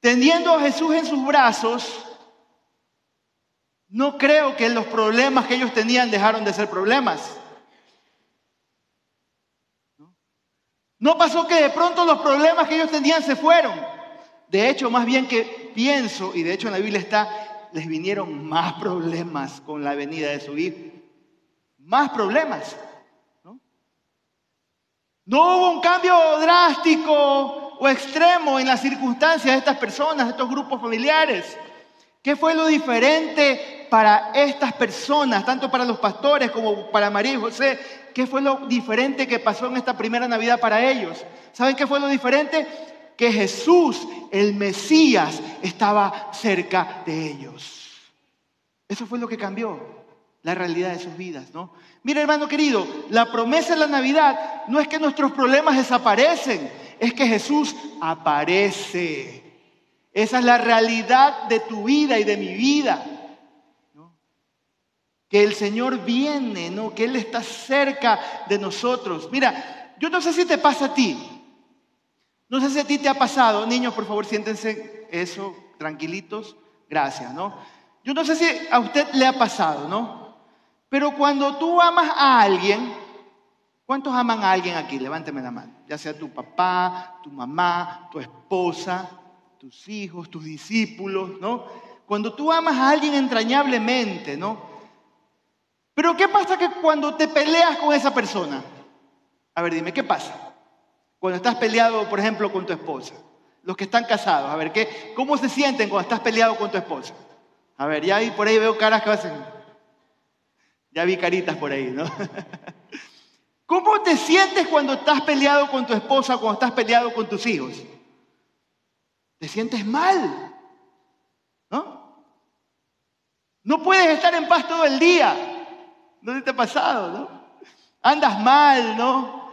Teniendo 0.00 0.54
a 0.54 0.60
Jesús 0.60 0.94
en 0.94 1.06
sus 1.06 1.26
brazos, 1.26 2.04
no 3.88 4.18
creo 4.18 4.56
que 4.56 4.68
los 4.68 4.86
problemas 4.86 5.46
que 5.46 5.56
ellos 5.56 5.72
tenían 5.72 6.10
dejaron 6.10 6.44
de 6.44 6.52
ser 6.52 6.68
problemas. 6.68 7.36
No 10.98 11.18
pasó 11.18 11.46
que 11.46 11.60
de 11.60 11.70
pronto 11.70 12.04
los 12.04 12.20
problemas 12.20 12.68
que 12.68 12.76
ellos 12.76 12.90
tenían 12.90 13.22
se 13.22 13.36
fueron. 13.36 13.78
De 14.48 14.68
hecho, 14.68 14.90
más 14.90 15.04
bien 15.04 15.26
que 15.28 15.72
pienso, 15.74 16.34
y 16.34 16.42
de 16.42 16.52
hecho 16.52 16.68
en 16.68 16.72
la 16.72 16.78
Biblia 16.78 17.00
está, 17.00 17.45
les 17.72 17.86
vinieron 17.86 18.46
más 18.46 18.74
problemas 18.74 19.60
con 19.60 19.84
la 19.84 19.94
venida 19.94 20.30
de 20.30 20.40
su 20.40 20.56
hijo 20.56 20.96
más 21.86 22.10
problemas. 22.10 22.76
¿no? 23.44 23.58
hubo 25.56 25.70
un 25.70 25.80
cambio 25.80 26.14
drástico 26.40 27.76
o 27.78 27.88
extremo 27.88 28.58
en 28.58 28.66
las 28.66 28.80
circunstancias 28.80 29.54
de 29.54 29.58
estas 29.58 29.76
personas, 29.78 30.26
de 30.26 30.32
estos 30.32 30.50
grupos 30.50 30.80
familiares. 30.80 31.56
¿Qué 32.22 32.34
fue 32.34 32.54
lo 32.54 32.66
diferente 32.66 33.86
para 33.88 34.32
estas 34.34 34.72
personas, 34.72 35.46
tanto 35.46 35.70
para 35.70 35.84
los 35.84 35.98
pastores 35.98 36.50
como 36.50 36.90
para 36.90 37.08
María 37.08 37.34
y 37.34 37.40
José? 37.40 37.78
¿Qué 38.12 38.26
fue 38.26 38.42
lo 38.42 38.66
diferente 38.66 39.28
que 39.28 39.38
pasó 39.38 39.66
en 39.66 39.76
esta 39.76 39.96
primera 39.96 40.26
Navidad 40.26 40.58
para 40.58 40.90
ellos? 40.90 41.24
¿Saben 41.52 41.76
qué 41.76 41.86
fue 41.86 42.00
lo 42.00 42.08
diferente? 42.08 42.66
Que 43.16 43.32
Jesús, 43.32 44.06
el 44.30 44.54
Mesías, 44.54 45.40
estaba 45.62 46.30
cerca 46.32 47.02
de 47.06 47.30
ellos. 47.30 47.90
Eso 48.88 49.06
fue 49.06 49.18
lo 49.18 49.28
que 49.28 49.36
cambió 49.36 49.96
la 50.42 50.54
realidad 50.54 50.92
de 50.92 51.00
sus 51.00 51.16
vidas, 51.16 51.52
¿no? 51.52 51.72
Mira, 52.04 52.20
hermano 52.20 52.46
querido, 52.46 52.86
la 53.10 53.32
promesa 53.32 53.74
de 53.74 53.80
la 53.80 53.88
Navidad 53.88 54.62
no 54.68 54.78
es 54.78 54.86
que 54.86 55.00
nuestros 55.00 55.32
problemas 55.32 55.76
desaparecen, 55.76 56.70
es 57.00 57.12
que 57.14 57.26
Jesús 57.26 57.74
aparece. 58.00 59.42
Esa 60.12 60.38
es 60.38 60.44
la 60.44 60.56
realidad 60.56 61.48
de 61.48 61.58
tu 61.60 61.82
vida 61.82 62.16
y 62.20 62.22
de 62.22 62.36
mi 62.36 62.54
vida. 62.54 63.04
Que 65.28 65.42
el 65.42 65.54
Señor 65.54 66.04
viene, 66.04 66.70
¿no? 66.70 66.94
Que 66.94 67.06
Él 67.06 67.16
está 67.16 67.42
cerca 67.42 68.44
de 68.48 68.58
nosotros. 68.60 69.28
Mira, 69.32 69.94
yo 69.98 70.08
no 70.08 70.20
sé 70.20 70.32
si 70.32 70.44
te 70.44 70.58
pasa 70.58 70.84
a 70.84 70.94
ti. 70.94 71.35
No 72.48 72.60
sé 72.60 72.70
si 72.70 72.78
a 72.78 72.84
ti 72.84 72.98
te 72.98 73.08
ha 73.08 73.14
pasado. 73.14 73.66
Niños, 73.66 73.94
por 73.94 74.06
favor, 74.06 74.24
siéntense 74.24 75.06
eso, 75.10 75.54
tranquilitos. 75.78 76.56
Gracias, 76.88 77.32
¿no? 77.34 77.54
Yo 78.04 78.14
no 78.14 78.24
sé 78.24 78.36
si 78.36 78.46
a 78.70 78.78
usted 78.78 79.08
le 79.14 79.26
ha 79.26 79.36
pasado, 79.36 79.88
¿no? 79.88 80.36
Pero 80.88 81.12
cuando 81.16 81.56
tú 81.56 81.80
amas 81.80 82.08
a 82.14 82.40
alguien, 82.40 82.94
¿cuántos 83.84 84.14
aman 84.14 84.44
a 84.44 84.52
alguien 84.52 84.76
aquí? 84.76 84.98
Levánteme 84.98 85.42
la 85.42 85.50
mano. 85.50 85.72
Ya 85.88 85.98
sea 85.98 86.16
tu 86.16 86.30
papá, 86.30 87.18
tu 87.22 87.30
mamá, 87.30 88.08
tu 88.12 88.20
esposa, 88.20 89.10
tus 89.58 89.88
hijos, 89.88 90.30
tus 90.30 90.44
discípulos, 90.44 91.40
¿no? 91.40 91.64
Cuando 92.06 92.32
tú 92.34 92.52
amas 92.52 92.76
a 92.76 92.90
alguien 92.90 93.14
entrañablemente, 93.14 94.36
¿no? 94.36 94.76
Pero 95.92 96.16
¿qué 96.16 96.28
pasa 96.28 96.56
que 96.56 96.70
cuando 96.70 97.14
te 97.14 97.26
peleas 97.26 97.78
con 97.78 97.92
esa 97.92 98.14
persona? 98.14 98.62
A 99.54 99.62
ver, 99.62 99.74
dime, 99.74 99.92
¿qué 99.92 100.04
pasa? 100.04 100.45
Cuando 101.18 101.36
estás 101.36 101.56
peleado, 101.56 102.08
por 102.08 102.20
ejemplo, 102.20 102.52
con 102.52 102.66
tu 102.66 102.72
esposa. 102.72 103.14
Los 103.62 103.76
que 103.76 103.84
están 103.84 104.04
casados, 104.04 104.50
a 104.50 104.56
ver, 104.56 104.72
¿qué, 104.72 105.12
¿cómo 105.16 105.36
se 105.36 105.48
sienten 105.48 105.88
cuando 105.88 106.08
estás 106.08 106.20
peleado 106.20 106.56
con 106.56 106.70
tu 106.70 106.76
esposa? 106.76 107.14
A 107.76 107.86
ver, 107.86 108.04
ya 108.04 108.16
ahí 108.16 108.30
por 108.30 108.46
ahí 108.46 108.58
veo 108.58 108.78
caras 108.78 109.02
que 109.02 109.10
hacen... 109.10 109.32
Ya 110.92 111.04
vi 111.04 111.16
caritas 111.16 111.56
por 111.56 111.72
ahí, 111.72 111.90
¿no? 111.90 112.04
¿Cómo 113.66 114.00
te 114.02 114.16
sientes 114.16 114.68
cuando 114.68 114.94
estás 114.94 115.20
peleado 115.22 115.68
con 115.70 115.86
tu 115.86 115.92
esposa, 115.92 116.38
cuando 116.38 116.54
estás 116.54 116.70
peleado 116.72 117.12
con 117.12 117.28
tus 117.28 117.44
hijos? 117.46 117.82
Te 119.38 119.48
sientes 119.48 119.84
mal, 119.84 120.54
¿no? 121.68 122.24
No 123.64 123.82
puedes 123.82 124.06
estar 124.16 124.32
en 124.34 124.46
paz 124.46 124.68
todo 124.68 124.84
el 124.84 124.98
día. 124.98 125.34
¿No 126.22 126.42
te 126.42 126.50
ha 126.50 126.56
pasado, 126.56 127.10
no? 127.10 127.28
Andas 128.00 128.40
mal, 128.40 128.96
¿no? 128.96 129.45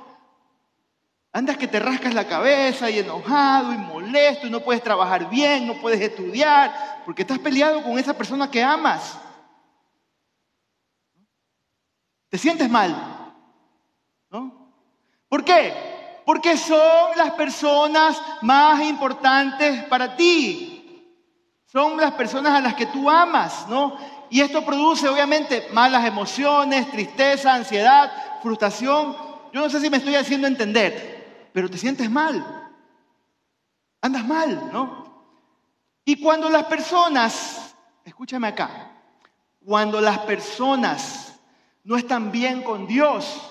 Andas 1.35 1.57
que 1.57 1.67
te 1.67 1.79
rascas 1.79 2.13
la 2.13 2.27
cabeza 2.27 2.91
y 2.91 2.99
enojado 2.99 3.73
y 3.73 3.77
molesto 3.77 4.45
y 4.45 4.51
no 4.51 4.59
puedes 4.59 4.83
trabajar 4.83 5.31
bien, 5.31 5.65
no 5.65 5.73
puedes 5.81 5.99
estudiar, 5.99 7.01
porque 7.05 7.23
estás 7.23 7.39
peleado 7.39 7.81
con 7.81 7.97
esa 7.97 8.13
persona 8.13 8.51
que 8.51 8.61
amas. 8.61 9.17
Te 12.29 12.37
sientes 12.37 12.69
mal. 12.69 12.95
¿No? 14.29 14.75
¿Por 15.27 15.43
qué? 15.43 16.21
Porque 16.23 16.55
son 16.55 17.17
las 17.17 17.31
personas 17.31 18.21
más 18.43 18.83
importantes 18.83 19.83
para 19.85 20.15
ti. 20.15 20.69
Son 21.65 21.97
las 21.97 22.11
personas 22.11 22.53
a 22.53 22.61
las 22.61 22.75
que 22.75 22.85
tú 22.85 23.09
amas, 23.09 23.67
¿no? 23.67 23.97
Y 24.29 24.41
esto 24.41 24.63
produce 24.63 25.07
obviamente 25.09 25.67
malas 25.73 26.05
emociones, 26.05 26.91
tristeza, 26.91 27.55
ansiedad, 27.55 28.11
frustración. 28.43 29.15
Yo 29.51 29.61
no 29.61 29.69
sé 29.69 29.79
si 29.79 29.89
me 29.89 29.97
estoy 29.97 30.15
haciendo 30.15 30.47
entender, 30.47 31.12
pero 31.53 31.69
te 31.69 31.77
sientes 31.77 32.09
mal. 32.09 32.71
Andas 34.01 34.25
mal, 34.25 34.69
¿no? 34.73 35.03
Y 36.03 36.21
cuando 36.21 36.49
las 36.49 36.65
personas, 36.65 37.75
escúchame 38.03 38.47
acá, 38.47 38.91
cuando 39.63 40.01
las 40.01 40.19
personas 40.19 41.39
no 41.85 41.95
están 41.95 42.31
bien 42.31 42.63
con 42.63 42.85
Dios, 42.85 43.41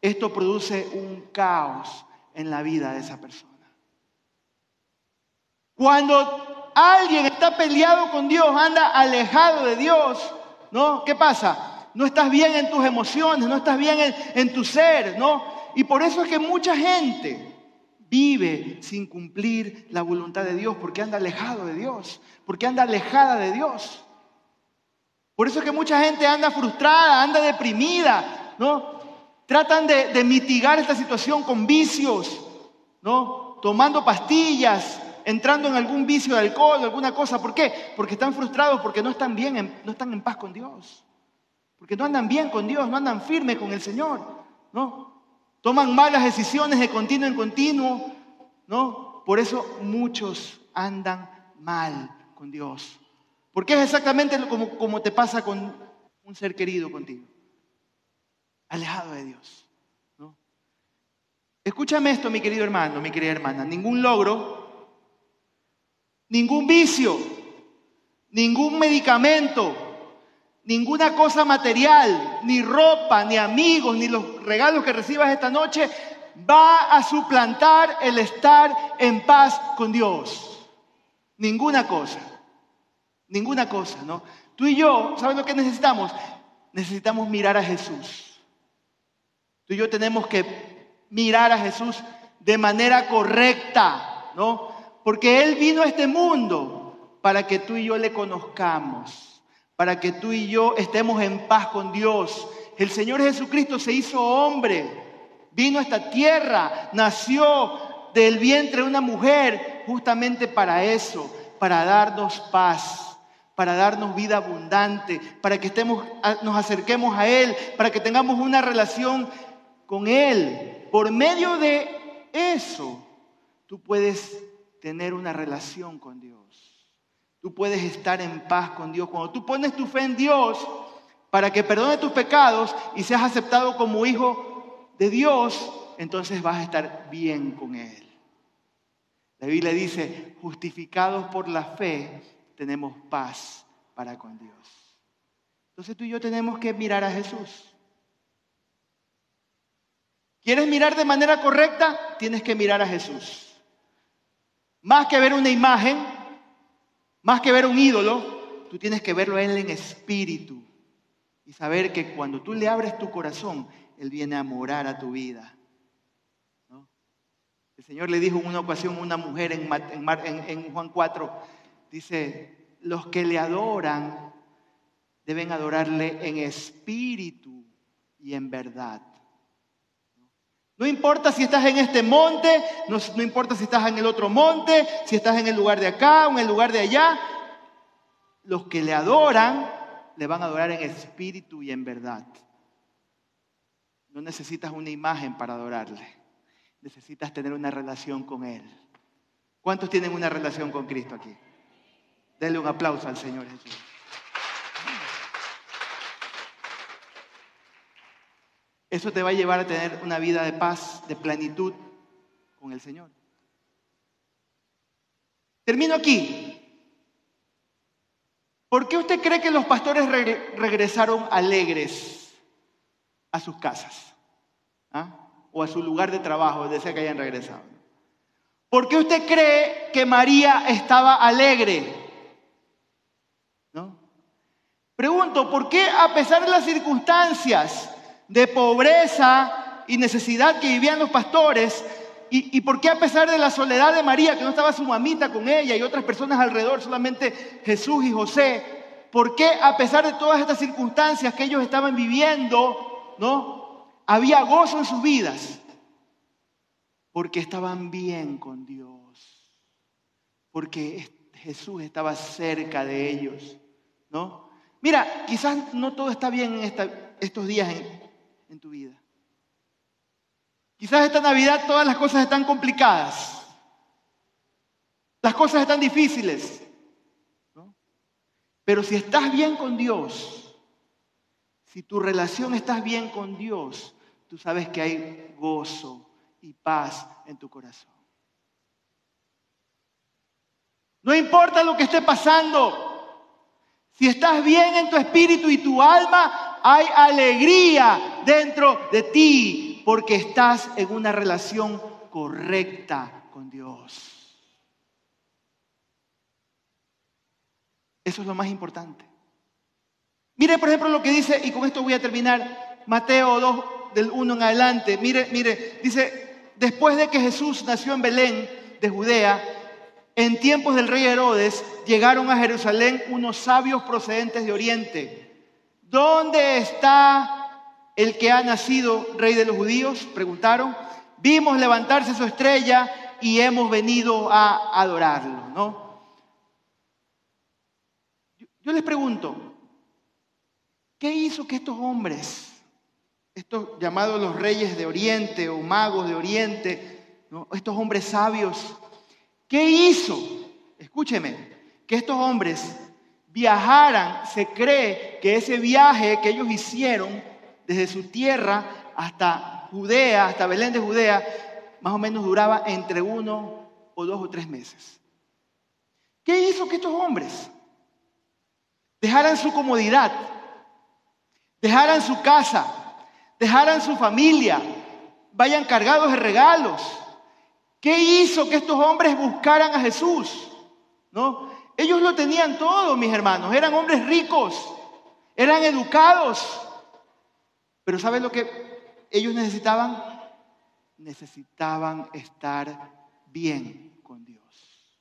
esto 0.00 0.32
produce 0.32 0.88
un 0.92 1.28
caos 1.32 2.04
en 2.34 2.50
la 2.50 2.62
vida 2.62 2.92
de 2.92 3.00
esa 3.00 3.20
persona. 3.20 3.48
Cuando 5.74 6.70
alguien 6.74 7.26
está 7.26 7.56
peleado 7.56 8.10
con 8.10 8.28
Dios, 8.28 8.46
anda 8.48 8.90
alejado 8.90 9.64
de 9.64 9.76
Dios, 9.76 10.34
¿no? 10.70 11.04
¿Qué 11.04 11.16
pasa? 11.16 11.88
No 11.94 12.06
estás 12.06 12.30
bien 12.30 12.54
en 12.54 12.70
tus 12.70 12.84
emociones, 12.84 13.48
no 13.48 13.56
estás 13.56 13.78
bien 13.78 13.98
en, 13.98 14.14
en 14.34 14.52
tu 14.52 14.64
ser, 14.64 15.18
¿no? 15.18 15.58
Y 15.78 15.84
por 15.84 16.02
eso 16.02 16.24
es 16.24 16.28
que 16.28 16.40
mucha 16.40 16.76
gente 16.76 17.54
vive 18.10 18.78
sin 18.82 19.06
cumplir 19.06 19.86
la 19.92 20.02
voluntad 20.02 20.42
de 20.42 20.56
Dios, 20.56 20.76
porque 20.80 21.02
anda 21.02 21.18
alejado 21.18 21.66
de 21.66 21.74
Dios, 21.74 22.20
porque 22.44 22.66
anda 22.66 22.82
alejada 22.82 23.36
de 23.36 23.52
Dios. 23.52 24.04
Por 25.36 25.46
eso 25.46 25.60
es 25.60 25.64
que 25.64 25.70
mucha 25.70 26.02
gente 26.02 26.26
anda 26.26 26.50
frustrada, 26.50 27.22
anda 27.22 27.40
deprimida, 27.40 28.56
¿no? 28.58 28.98
Tratan 29.46 29.86
de, 29.86 30.24
mitigar 30.24 30.80
esta 30.80 30.96
situación 30.96 31.44
con 31.44 31.64
vicios, 31.64 32.44
¿no? 33.00 33.60
Tomando 33.62 34.04
pastillas, 34.04 35.00
entrando 35.24 35.68
en 35.68 35.76
algún 35.76 36.06
vicio 36.06 36.34
de 36.34 36.40
alcohol, 36.40 36.82
alguna 36.82 37.14
cosa. 37.14 37.40
¿Por 37.40 37.54
qué? 37.54 37.72
Porque 37.94 38.14
están 38.14 38.34
frustrados, 38.34 38.80
porque 38.80 39.00
no 39.00 39.10
están 39.10 39.36
bien, 39.36 39.80
no 39.84 39.92
están 39.92 40.12
en 40.12 40.22
paz 40.22 40.38
con 40.38 40.52
Dios. 40.52 41.04
Porque 41.78 41.96
no 41.96 42.04
andan 42.04 42.26
bien 42.26 42.50
con 42.50 42.66
Dios, 42.66 42.88
no 42.88 42.96
andan 42.96 43.22
firmes 43.22 43.58
con 43.58 43.72
el 43.72 43.80
Señor, 43.80 44.26
¿no? 44.72 45.07
Toman 45.60 45.94
malas 45.94 46.24
decisiones 46.24 46.78
de 46.78 46.88
continuo 46.88 47.28
en 47.28 47.34
continuo, 47.34 48.12
¿no? 48.66 49.22
Por 49.24 49.38
eso 49.38 49.78
muchos 49.82 50.60
andan 50.72 51.28
mal 51.58 52.10
con 52.34 52.50
Dios. 52.50 52.98
Porque 53.52 53.74
es 53.74 53.80
exactamente 53.80 54.38
como, 54.48 54.70
como 54.78 55.02
te 55.02 55.10
pasa 55.10 55.42
con 55.42 55.74
un 56.22 56.34
ser 56.34 56.54
querido 56.54 56.90
contigo. 56.90 57.24
Alejado 58.68 59.12
de 59.12 59.24
Dios. 59.24 59.68
Escúchame 61.68 62.12
esto, 62.12 62.30
mi 62.30 62.40
querido 62.40 62.64
hermano, 62.64 62.98
mi 63.02 63.10
querida 63.10 63.32
hermana. 63.32 63.62
Ningún 63.62 64.00
logro, 64.00 64.88
ningún 66.30 66.66
vicio, 66.66 67.18
ningún 68.30 68.78
medicamento, 68.78 69.76
ninguna 70.68 71.14
cosa 71.14 71.46
material, 71.46 72.40
ni 72.42 72.60
ropa, 72.60 73.24
ni 73.24 73.38
amigos, 73.38 73.96
ni 73.96 74.06
los 74.06 74.44
regalos 74.44 74.84
que 74.84 74.92
recibas 74.92 75.30
esta 75.30 75.48
noche 75.48 75.88
va 76.48 76.94
a 76.94 77.02
suplantar 77.02 77.96
el 78.02 78.18
estar 78.18 78.76
en 78.98 79.24
paz 79.24 79.58
con 79.78 79.90
Dios. 79.90 80.68
Ninguna 81.38 81.88
cosa. 81.88 82.20
Ninguna 83.28 83.66
cosa, 83.66 84.02
¿no? 84.04 84.22
Tú 84.56 84.66
y 84.66 84.76
yo, 84.76 85.14
¿sabes 85.18 85.38
lo 85.38 85.44
que 85.44 85.54
necesitamos? 85.54 86.12
Necesitamos 86.74 87.30
mirar 87.30 87.56
a 87.56 87.62
Jesús. 87.62 88.38
Tú 89.64 89.72
y 89.72 89.78
yo 89.78 89.88
tenemos 89.88 90.26
que 90.26 90.44
mirar 91.08 91.50
a 91.50 91.58
Jesús 91.58 91.96
de 92.40 92.58
manera 92.58 93.08
correcta, 93.08 94.32
¿no? 94.34 94.68
Porque 95.02 95.42
Él 95.42 95.54
vino 95.54 95.80
a 95.80 95.86
este 95.86 96.06
mundo 96.06 97.18
para 97.22 97.46
que 97.46 97.58
tú 97.58 97.76
y 97.76 97.84
yo 97.84 97.96
le 97.96 98.12
conozcamos, 98.12 99.27
para 99.78 100.00
que 100.00 100.10
tú 100.10 100.32
y 100.32 100.48
yo 100.48 100.74
estemos 100.76 101.22
en 101.22 101.46
paz 101.46 101.68
con 101.68 101.92
Dios. 101.92 102.48
El 102.76 102.90
Señor 102.90 103.20
Jesucristo 103.22 103.78
se 103.78 103.92
hizo 103.92 104.20
hombre, 104.20 104.84
vino 105.52 105.78
a 105.78 105.82
esta 105.82 106.10
tierra, 106.10 106.90
nació 106.92 107.78
del 108.12 108.38
vientre 108.38 108.82
de 108.82 108.88
una 108.88 109.00
mujer 109.00 109.84
justamente 109.86 110.48
para 110.48 110.82
eso, 110.82 111.32
para 111.60 111.84
darnos 111.84 112.40
paz 112.50 113.04
para 113.54 113.74
darnos 113.74 114.14
vida 114.14 114.36
abundante, 114.36 115.20
para 115.40 115.58
que 115.58 115.66
estemos, 115.66 116.04
nos 116.42 116.56
acerquemos 116.56 117.18
a 117.18 117.26
Él, 117.26 117.56
para 117.76 117.90
que 117.90 117.98
tengamos 117.98 118.38
una 118.38 118.62
relación 118.62 119.28
con 119.84 120.06
Él. 120.06 120.86
Por 120.92 121.10
medio 121.10 121.58
de 121.58 122.28
eso, 122.32 123.04
tú 123.66 123.80
puedes 123.80 124.38
tener 124.80 125.12
una 125.12 125.32
relación 125.32 125.98
con 125.98 126.20
Dios. 126.20 126.37
Tú 127.40 127.54
puedes 127.54 127.82
estar 127.82 128.20
en 128.20 128.40
paz 128.40 128.70
con 128.70 128.92
Dios. 128.92 129.08
Cuando 129.08 129.30
tú 129.30 129.46
pones 129.46 129.74
tu 129.74 129.86
fe 129.86 130.00
en 130.00 130.16
Dios 130.16 130.58
para 131.30 131.52
que 131.52 131.62
perdone 131.62 131.98
tus 131.98 132.12
pecados 132.12 132.74
y 132.96 133.02
seas 133.02 133.22
aceptado 133.22 133.76
como 133.76 134.04
hijo 134.06 134.90
de 134.98 135.10
Dios, 135.10 135.72
entonces 135.98 136.42
vas 136.42 136.56
a 136.56 136.62
estar 136.62 137.08
bien 137.10 137.52
con 137.52 137.74
Él. 137.74 138.04
La 139.38 139.46
Biblia 139.46 139.72
dice, 139.72 140.36
justificados 140.42 141.26
por 141.26 141.48
la 141.48 141.62
fe, 141.62 142.22
tenemos 142.56 142.92
paz 143.08 143.64
para 143.94 144.18
con 144.18 144.36
Dios. 144.38 144.98
Entonces 145.70 145.96
tú 145.96 146.02
y 146.02 146.08
yo 146.08 146.20
tenemos 146.20 146.58
que 146.58 146.74
mirar 146.74 147.04
a 147.04 147.10
Jesús. 147.10 147.72
¿Quieres 150.42 150.66
mirar 150.66 150.96
de 150.96 151.04
manera 151.04 151.40
correcta? 151.40 152.16
Tienes 152.18 152.42
que 152.42 152.56
mirar 152.56 152.82
a 152.82 152.86
Jesús. 152.86 153.54
Más 154.80 155.06
que 155.06 155.20
ver 155.20 155.34
una 155.34 155.50
imagen, 155.50 155.98
más 157.28 157.42
que 157.42 157.52
ver 157.52 157.66
un 157.66 157.78
ídolo, 157.78 158.64
tú 158.70 158.78
tienes 158.78 159.02
que 159.02 159.12
verlo 159.12 159.36
a 159.36 159.42
Él 159.42 159.58
en 159.58 159.68
espíritu 159.68 160.62
y 161.44 161.52
saber 161.52 161.92
que 161.92 162.14
cuando 162.14 162.40
tú 162.40 162.54
le 162.54 162.66
abres 162.66 162.96
tu 162.96 163.10
corazón, 163.10 163.68
Él 163.98 164.08
viene 164.08 164.34
a 164.34 164.42
morar 164.42 164.86
a 164.86 164.98
tu 164.98 165.10
vida. 165.10 165.54
El 167.76 167.84
Señor 167.84 168.08
le 168.08 168.18
dijo 168.18 168.38
en 168.38 168.46
una 168.46 168.60
ocasión 168.60 168.96
a 168.96 169.00
una 169.00 169.18
mujer 169.18 169.52
en, 169.52 169.68
en 169.70 170.72
Juan 170.72 170.88
4, 170.88 171.30
Dice, 171.90 172.76
los 172.80 173.08
que 173.08 173.26
le 173.26 173.38
adoran 173.38 174.32
deben 175.26 175.52
adorarle 175.52 176.26
en 176.26 176.38
espíritu 176.38 177.66
y 178.18 178.32
en 178.32 178.48
verdad. 178.48 179.02
No 180.78 180.86
importa 180.86 181.32
si 181.32 181.42
estás 181.42 181.64
en 181.66 181.76
este 181.78 182.04
monte, 182.04 182.62
no, 182.88 183.22
importa 183.22 183.56
si 183.56 183.64
estás 183.64 183.88
en 183.88 183.98
el 183.98 184.06
otro 184.06 184.28
monte, 184.28 184.86
si 185.06 185.16
estás 185.16 185.36
en 185.38 185.48
el 185.48 185.56
lugar 185.56 185.80
de 185.80 185.88
acá 185.88 186.28
o 186.28 186.30
en 186.30 186.38
el 186.38 186.46
lugar 186.46 186.70
de 186.70 186.78
allá, 186.78 187.18
los 188.44 188.68
que 188.68 188.80
le 188.80 188.94
adoran 188.94 189.68
le 190.16 190.26
van 190.28 190.40
a 190.40 190.46
adorar 190.46 190.70
en 190.70 190.88
espíritu 190.88 191.64
y 191.64 191.72
en 191.72 191.84
verdad. 191.84 192.24
No 194.10 194.20
necesitas 194.20 194.70
una 194.70 194.90
imagen 194.90 195.36
para 195.36 195.54
adorarle, 195.54 196.06
necesitas 196.80 197.34
tener 197.34 197.52
una 197.52 197.72
relación 197.72 198.22
con 198.22 198.44
Él. 198.44 198.62
¿Cuántos 199.60 199.90
tienen 199.90 200.12
una 200.12 200.28
relación 200.28 200.70
con 200.70 200.86
Cristo 200.86 201.16
aquí? 201.16 201.36
Denle 202.38 202.60
un 202.60 202.68
aplauso 202.68 203.08
al 203.08 203.16
Señor 203.16 203.46
Jesús. 203.50 203.76
Eso 208.90 209.12
te 209.12 209.22
va 209.22 209.30
a 209.30 209.34
llevar 209.34 209.60
a 209.60 209.66
tener 209.66 210.00
una 210.02 210.18
vida 210.18 210.42
de 210.42 210.52
paz, 210.52 211.06
de 211.08 211.16
plenitud 211.16 211.74
con 212.60 212.72
el 212.72 212.80
Señor. 212.80 213.10
Termino 215.64 215.94
aquí. 215.94 216.54
¿Por 218.68 218.88
qué 218.88 218.96
usted 218.96 219.20
cree 219.20 219.40
que 219.40 219.50
los 219.50 219.66
pastores 219.66 220.08
regresaron 220.56 221.26
alegres 221.30 222.32
a 223.32 223.40
sus 223.40 223.56
casas? 223.56 224.14
¿Ah? 224.92 225.08
O 225.52 225.62
a 225.62 225.68
su 225.68 225.82
lugar 225.82 226.10
de 226.10 226.18
trabajo, 226.18 226.64
donde 226.64 226.80
que 226.80 227.00
hayan 227.00 227.18
regresado. 227.18 227.62
¿Por 228.68 228.88
qué 228.88 228.96
usted 228.96 229.26
cree 229.26 229.90
que 229.92 230.04
María 230.04 230.68
estaba 230.68 231.16
alegre? 231.16 232.08
Pregunto, 234.98 235.48
¿por 235.48 235.68
qué 235.68 235.88
a 235.88 236.12
pesar 236.12 236.42
de 236.42 236.50
las 236.50 236.64
circunstancias 236.64 237.94
de 238.28 238.46
pobreza 238.46 239.84
y 239.86 239.96
necesidad 239.96 240.60
que 240.60 240.68
vivían 240.68 240.98
los 240.98 241.10
pastores, 241.10 241.84
y, 242.30 242.60
por 242.60 242.80
qué 242.80 242.90
a 242.90 242.98
pesar 242.98 243.30
de 243.30 243.38
la 243.38 243.50
soledad 243.50 243.94
de 243.94 244.02
María, 244.02 244.36
que 244.36 244.44
no 244.44 244.50
estaba 244.50 244.72
su 244.72 244.84
mamita 244.84 245.32
con 245.32 245.48
ella 245.48 245.74
y 245.76 245.82
otras 245.82 246.04
personas 246.04 246.38
alrededor, 246.38 246.82
solamente 246.82 247.62
Jesús 247.64 248.04
y 248.04 248.12
José, 248.12 248.62
¿por 249.10 249.34
qué 249.34 249.48
a 249.62 249.76
pesar 249.78 250.04
de 250.04 250.12
todas 250.14 250.40
estas 250.40 250.58
circunstancias 250.58 251.32
que 251.32 251.44
ellos 251.44 251.62
estaban 251.62 251.96
viviendo, 251.96 253.16
no? 253.18 254.02
Había 254.06 254.42
gozo 254.42 254.78
en 254.78 254.84
sus 254.84 255.02
vidas. 255.02 255.58
Porque 257.12 257.40
estaban 257.40 257.90
bien 257.90 258.36
con 258.36 258.66
Dios. 258.66 259.58
Porque 260.50 261.30
Jesús 261.32 261.82
estaba 261.82 262.14
cerca 262.14 262.84
de 262.84 263.10
ellos, 263.10 263.56
¿no? 264.10 264.50
Mira, 264.82 265.24
quizás 265.26 265.72
no 265.72 265.94
todo 265.94 266.10
está 266.10 266.30
bien 266.30 266.60
en 266.62 266.94
estos 267.20 267.46
días 267.46 267.74
tu 268.56 268.70
vida. 268.70 268.98
Quizás 270.78 271.06
esta 271.06 271.20
Navidad 271.20 271.66
todas 271.66 271.86
las 271.86 271.96
cosas 271.96 272.22
están 272.22 272.44
complicadas. 272.44 273.46
Las 275.20 275.34
cosas 275.34 275.62
están 275.62 275.80
difíciles. 275.80 276.62
Pero 278.64 278.82
si 278.82 278.96
estás 278.96 279.32
bien 279.32 279.56
con 279.56 279.76
Dios, 279.76 280.54
si 281.64 281.82
tu 281.82 281.98
relación 281.98 282.54
estás 282.54 282.82
bien 282.82 283.10
con 283.10 283.36
Dios, 283.36 283.94
tú 284.28 284.38
sabes 284.38 284.68
que 284.68 284.80
hay 284.80 285.34
gozo 285.38 286.08
y 286.40 286.52
paz 286.52 287.06
en 287.26 287.36
tu 287.36 287.48
corazón. 287.48 287.92
No 291.02 291.14
importa 291.14 291.64
lo 291.64 291.76
que 291.76 291.84
esté 291.84 292.02
pasando, 292.02 292.88
si 293.92 294.06
estás 294.06 294.44
bien 294.44 294.76
en 294.76 294.90
tu 294.90 294.96
espíritu 294.96 295.48
y 295.50 295.58
tu 295.58 295.80
alma, 295.82 296.60
hay 296.62 296.86
alegría 296.94 298.17
dentro 298.28 298.78
de 298.92 299.04
ti 299.04 299.82
porque 299.86 300.16
estás 300.16 300.68
en 300.76 300.92
una 300.92 301.12
relación 301.12 301.80
correcta 302.10 303.24
con 303.32 303.48
Dios. 303.48 304.36
Eso 308.04 308.20
es 308.20 308.28
lo 308.28 308.34
más 308.34 308.48
importante. 308.48 309.06
Mire, 310.36 310.58
por 310.58 310.68
ejemplo, 310.68 310.90
lo 310.90 311.02
que 311.02 311.10
dice, 311.10 311.40
y 311.42 311.50
con 311.50 311.64
esto 311.64 311.82
voy 311.82 311.94
a 311.94 312.02
terminar, 312.02 312.82
Mateo 312.86 313.40
2, 313.40 313.64
del 313.94 314.10
1 314.10 314.34
en 314.34 314.42
adelante. 314.42 314.98
Mire, 314.98 315.28
mire, 315.32 315.80
dice, 315.82 316.52
después 316.56 316.98
de 316.98 317.08
que 317.08 317.20
Jesús 317.20 317.64
nació 317.64 317.94
en 317.94 318.02
Belén 318.02 318.50
de 318.78 318.88
Judea, 318.90 319.42
en 320.14 320.38
tiempos 320.38 320.74
del 320.74 320.88
rey 320.88 321.06
Herodes 321.06 321.64
llegaron 321.86 322.30
a 322.30 322.36
Jerusalén 322.36 323.02
unos 323.08 323.38
sabios 323.38 323.84
procedentes 323.84 324.44
de 324.44 324.52
Oriente. 324.52 325.46
¿Dónde 325.80 326.58
está 326.58 327.37
el 327.98 328.16
que 328.16 328.30
ha 328.30 328.42
nacido 328.42 329.06
rey 329.18 329.34
de 329.34 329.44
los 329.44 329.56
judíos? 329.56 330.08
Preguntaron. 330.14 330.74
Vimos 331.18 331.58
levantarse 331.58 332.14
su 332.14 332.22
estrella 332.22 332.88
y 333.20 333.40
hemos 333.40 333.68
venido 333.68 334.30
a 334.32 334.80
adorarlo, 334.80 335.48
¿no? 335.48 335.88
Yo 338.60 338.72
les 338.72 338.82
pregunto, 338.82 339.56
¿qué 340.96 341.12
hizo 341.12 341.44
que 341.46 341.56
estos 341.56 341.76
hombres, 341.76 342.52
estos 343.34 343.78
llamados 343.80 344.20
los 344.20 344.36
reyes 344.36 344.78
de 344.78 344.86
Oriente 344.86 345.48
o 345.48 345.58
magos 345.58 346.08
de 346.08 346.14
Oriente, 346.14 347.18
estos 347.52 347.76
hombres 347.76 348.04
sabios, 348.04 348.76
¿Qué 349.48 349.64
hizo? 349.64 350.16
Escúcheme, 350.78 351.34
que 351.86 351.96
estos 351.96 352.16
hombres 352.16 352.76
viajaran, 353.28 354.26
se 354.26 354.46
cree 354.46 355.18
que 355.22 355.36
ese 355.36 355.56
viaje 355.56 356.20
que 356.22 356.28
ellos 356.28 356.50
hicieron 356.50 357.24
desde 357.68 357.86
su 357.86 358.04
tierra 358.04 358.92
hasta 358.96 359.68
Judea, 359.70 360.28
hasta 360.28 360.46
Belén 360.46 360.72
de 360.72 360.80
Judea, 360.80 361.22
más 361.82 361.92
o 361.92 361.98
menos 361.98 362.24
duraba 362.24 362.62
entre 362.66 363.02
uno 363.02 363.68
o 363.94 364.06
dos 364.06 364.20
o 364.20 364.30
tres 364.30 364.48
meses. 364.48 364.98
¿Qué 366.24 366.48
hizo 366.48 366.66
que 366.66 366.76
estos 366.76 366.92
hombres 366.92 367.50
dejaran 369.02 369.36
su 369.36 369.52
comodidad, 369.52 370.10
dejaran 371.60 372.00
su 372.00 372.20
casa, 372.22 372.66
dejaran 373.38 373.82
su 373.82 373.96
familia, 373.96 374.60
vayan 375.32 375.64
cargados 375.64 376.10
de 376.10 376.16
regalos. 376.16 376.80
¿Qué 377.80 377.98
hizo 377.98 378.48
que 378.48 378.56
estos 378.56 378.82
hombres 378.82 379.16
buscaran 379.16 379.74
a 379.74 379.80
Jesús? 379.80 380.48
¿No? 381.10 381.50
Ellos 381.76 382.00
lo 382.00 382.14
tenían 382.14 382.58
todo, 382.58 382.96
mis 382.96 383.12
hermanos. 383.12 383.54
Eran 383.54 383.74
hombres 383.74 384.04
ricos, 384.06 384.74
eran 385.36 385.62
educados. 385.62 386.67
Pero 387.88 387.98
¿saben 387.98 388.22
lo 388.22 388.30
que 388.30 388.46
ellos 389.10 389.32
necesitaban? 389.32 389.96
Necesitaban 390.98 392.10
estar 392.12 392.92
bien 393.28 393.98
con 394.02 394.26
Dios. 394.26 395.00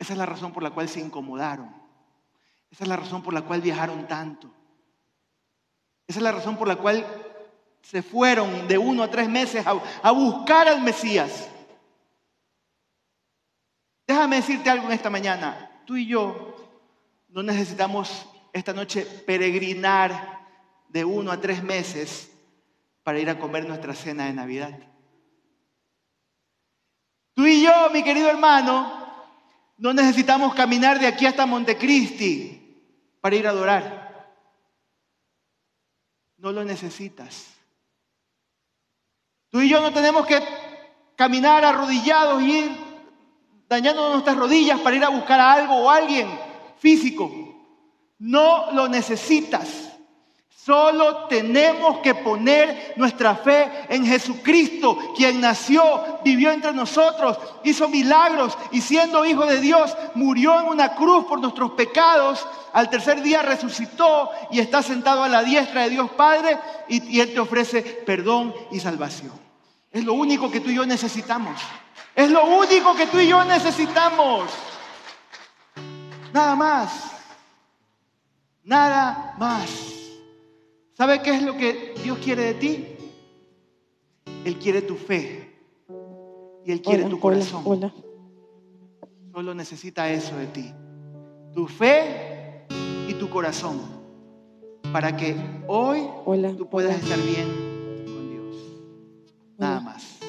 Esa 0.00 0.14
es 0.14 0.18
la 0.18 0.26
razón 0.26 0.52
por 0.52 0.64
la 0.64 0.72
cual 0.72 0.88
se 0.88 0.98
incomodaron. 0.98 1.72
Esa 2.72 2.82
es 2.82 2.88
la 2.88 2.96
razón 2.96 3.22
por 3.22 3.32
la 3.32 3.42
cual 3.42 3.60
viajaron 3.60 4.08
tanto. 4.08 4.52
Esa 6.08 6.18
es 6.18 6.22
la 6.24 6.32
razón 6.32 6.56
por 6.56 6.66
la 6.66 6.74
cual 6.74 7.06
se 7.82 8.02
fueron 8.02 8.66
de 8.66 8.76
uno 8.76 9.04
a 9.04 9.10
tres 9.12 9.28
meses 9.28 9.64
a, 9.64 10.10
buscar 10.10 10.66
al 10.66 10.82
Mesías. 10.82 11.48
Déjame 14.08 14.34
decirte 14.34 14.68
algo 14.68 14.86
en 14.86 14.92
esta 14.94 15.08
mañana. 15.08 15.82
Tú 15.86 15.96
y 15.96 16.06
yo 16.08 16.56
no 17.28 17.44
necesitamos 17.44 18.26
esta 18.52 18.72
noche 18.72 19.04
peregrinar 19.24 20.39
de 20.92 21.04
uno 21.04 21.30
a 21.30 21.40
tres 21.40 21.62
meses 21.62 22.30
para 23.02 23.18
ir 23.18 23.30
a 23.30 23.38
comer 23.38 23.66
nuestra 23.66 23.94
cena 23.94 24.26
de 24.26 24.32
Navidad. 24.32 24.78
Tú 27.34 27.46
y 27.46 27.62
yo, 27.62 27.90
mi 27.92 28.02
querido 28.02 28.28
hermano, 28.28 29.00
no 29.78 29.94
necesitamos 29.94 30.54
caminar 30.54 30.98
de 30.98 31.06
aquí 31.06 31.26
hasta 31.26 31.46
Montecristi 31.46 32.60
para 33.20 33.36
ir 33.36 33.46
a 33.46 33.50
adorar. 33.50 34.34
No 36.36 36.52
lo 36.52 36.64
necesitas. 36.64 37.46
Tú 39.50 39.60
y 39.60 39.68
yo 39.68 39.80
no 39.80 39.92
tenemos 39.92 40.26
que 40.26 40.40
caminar 41.16 41.64
arrodillados 41.64 42.42
y 42.42 42.50
ir 42.50 42.76
dañando 43.68 44.12
nuestras 44.12 44.36
rodillas 44.36 44.80
para 44.80 44.96
ir 44.96 45.04
a 45.04 45.08
buscar 45.08 45.40
a 45.40 45.52
algo 45.52 45.76
o 45.76 45.90
a 45.90 45.96
alguien 45.96 46.28
físico. 46.78 47.30
No 48.18 48.72
lo 48.72 48.88
necesitas. 48.88 49.89
Solo 50.64 51.24
tenemos 51.24 52.00
que 52.00 52.14
poner 52.14 52.92
nuestra 52.96 53.34
fe 53.34 53.86
en 53.88 54.04
Jesucristo, 54.04 54.98
quien 55.16 55.40
nació, 55.40 56.20
vivió 56.22 56.50
entre 56.50 56.74
nosotros, 56.74 57.38
hizo 57.64 57.88
milagros 57.88 58.58
y 58.70 58.82
siendo 58.82 59.24
hijo 59.24 59.46
de 59.46 59.58
Dios, 59.58 59.96
murió 60.14 60.60
en 60.60 60.66
una 60.66 60.94
cruz 60.94 61.24
por 61.24 61.40
nuestros 61.40 61.70
pecados. 61.72 62.46
Al 62.74 62.90
tercer 62.90 63.22
día 63.22 63.40
resucitó 63.40 64.30
y 64.50 64.60
está 64.60 64.82
sentado 64.82 65.24
a 65.24 65.30
la 65.30 65.42
diestra 65.42 65.84
de 65.84 65.90
Dios 65.90 66.10
Padre 66.10 66.58
y, 66.88 67.20
Él 67.20 67.32
te 67.32 67.40
ofrece 67.40 67.80
perdón 67.80 68.54
y 68.70 68.80
salvación. 68.80 69.32
Es 69.90 70.04
lo 70.04 70.12
único 70.12 70.50
que 70.50 70.60
tú 70.60 70.68
y 70.68 70.74
yo 70.74 70.84
necesitamos. 70.84 71.58
Es 72.14 72.30
lo 72.30 72.44
único 72.44 72.94
que 72.94 73.06
tú 73.06 73.18
y 73.18 73.28
yo 73.28 73.42
necesitamos. 73.44 74.50
Nada 76.34 76.54
más. 76.54 77.12
Nada 78.62 79.34
más. 79.38 79.99
¿Sabe 81.00 81.22
qué 81.22 81.30
es 81.30 81.42
lo 81.42 81.56
que 81.56 81.94
Dios 82.04 82.18
quiere 82.18 82.42
de 82.42 82.54
ti? 82.54 82.86
Él 84.44 84.58
quiere 84.58 84.82
tu 84.82 84.96
fe 84.96 85.50
y 86.62 86.72
Él 86.72 86.82
quiere 86.82 87.04
tu 87.04 87.18
corazón. 87.18 87.90
Solo 89.32 89.54
necesita 89.54 90.10
eso 90.10 90.36
de 90.36 90.46
ti. 90.48 90.74
Tu 91.54 91.66
fe 91.66 92.66
y 93.08 93.14
tu 93.14 93.30
corazón. 93.30 93.80
Para 94.92 95.16
que 95.16 95.36
hoy 95.68 96.06
tú 96.58 96.68
puedas 96.68 97.02
estar 97.02 97.18
bien 97.18 97.48
con 98.04 98.28
Dios. 98.28 98.56
Nada 99.56 99.80
más. 99.80 100.19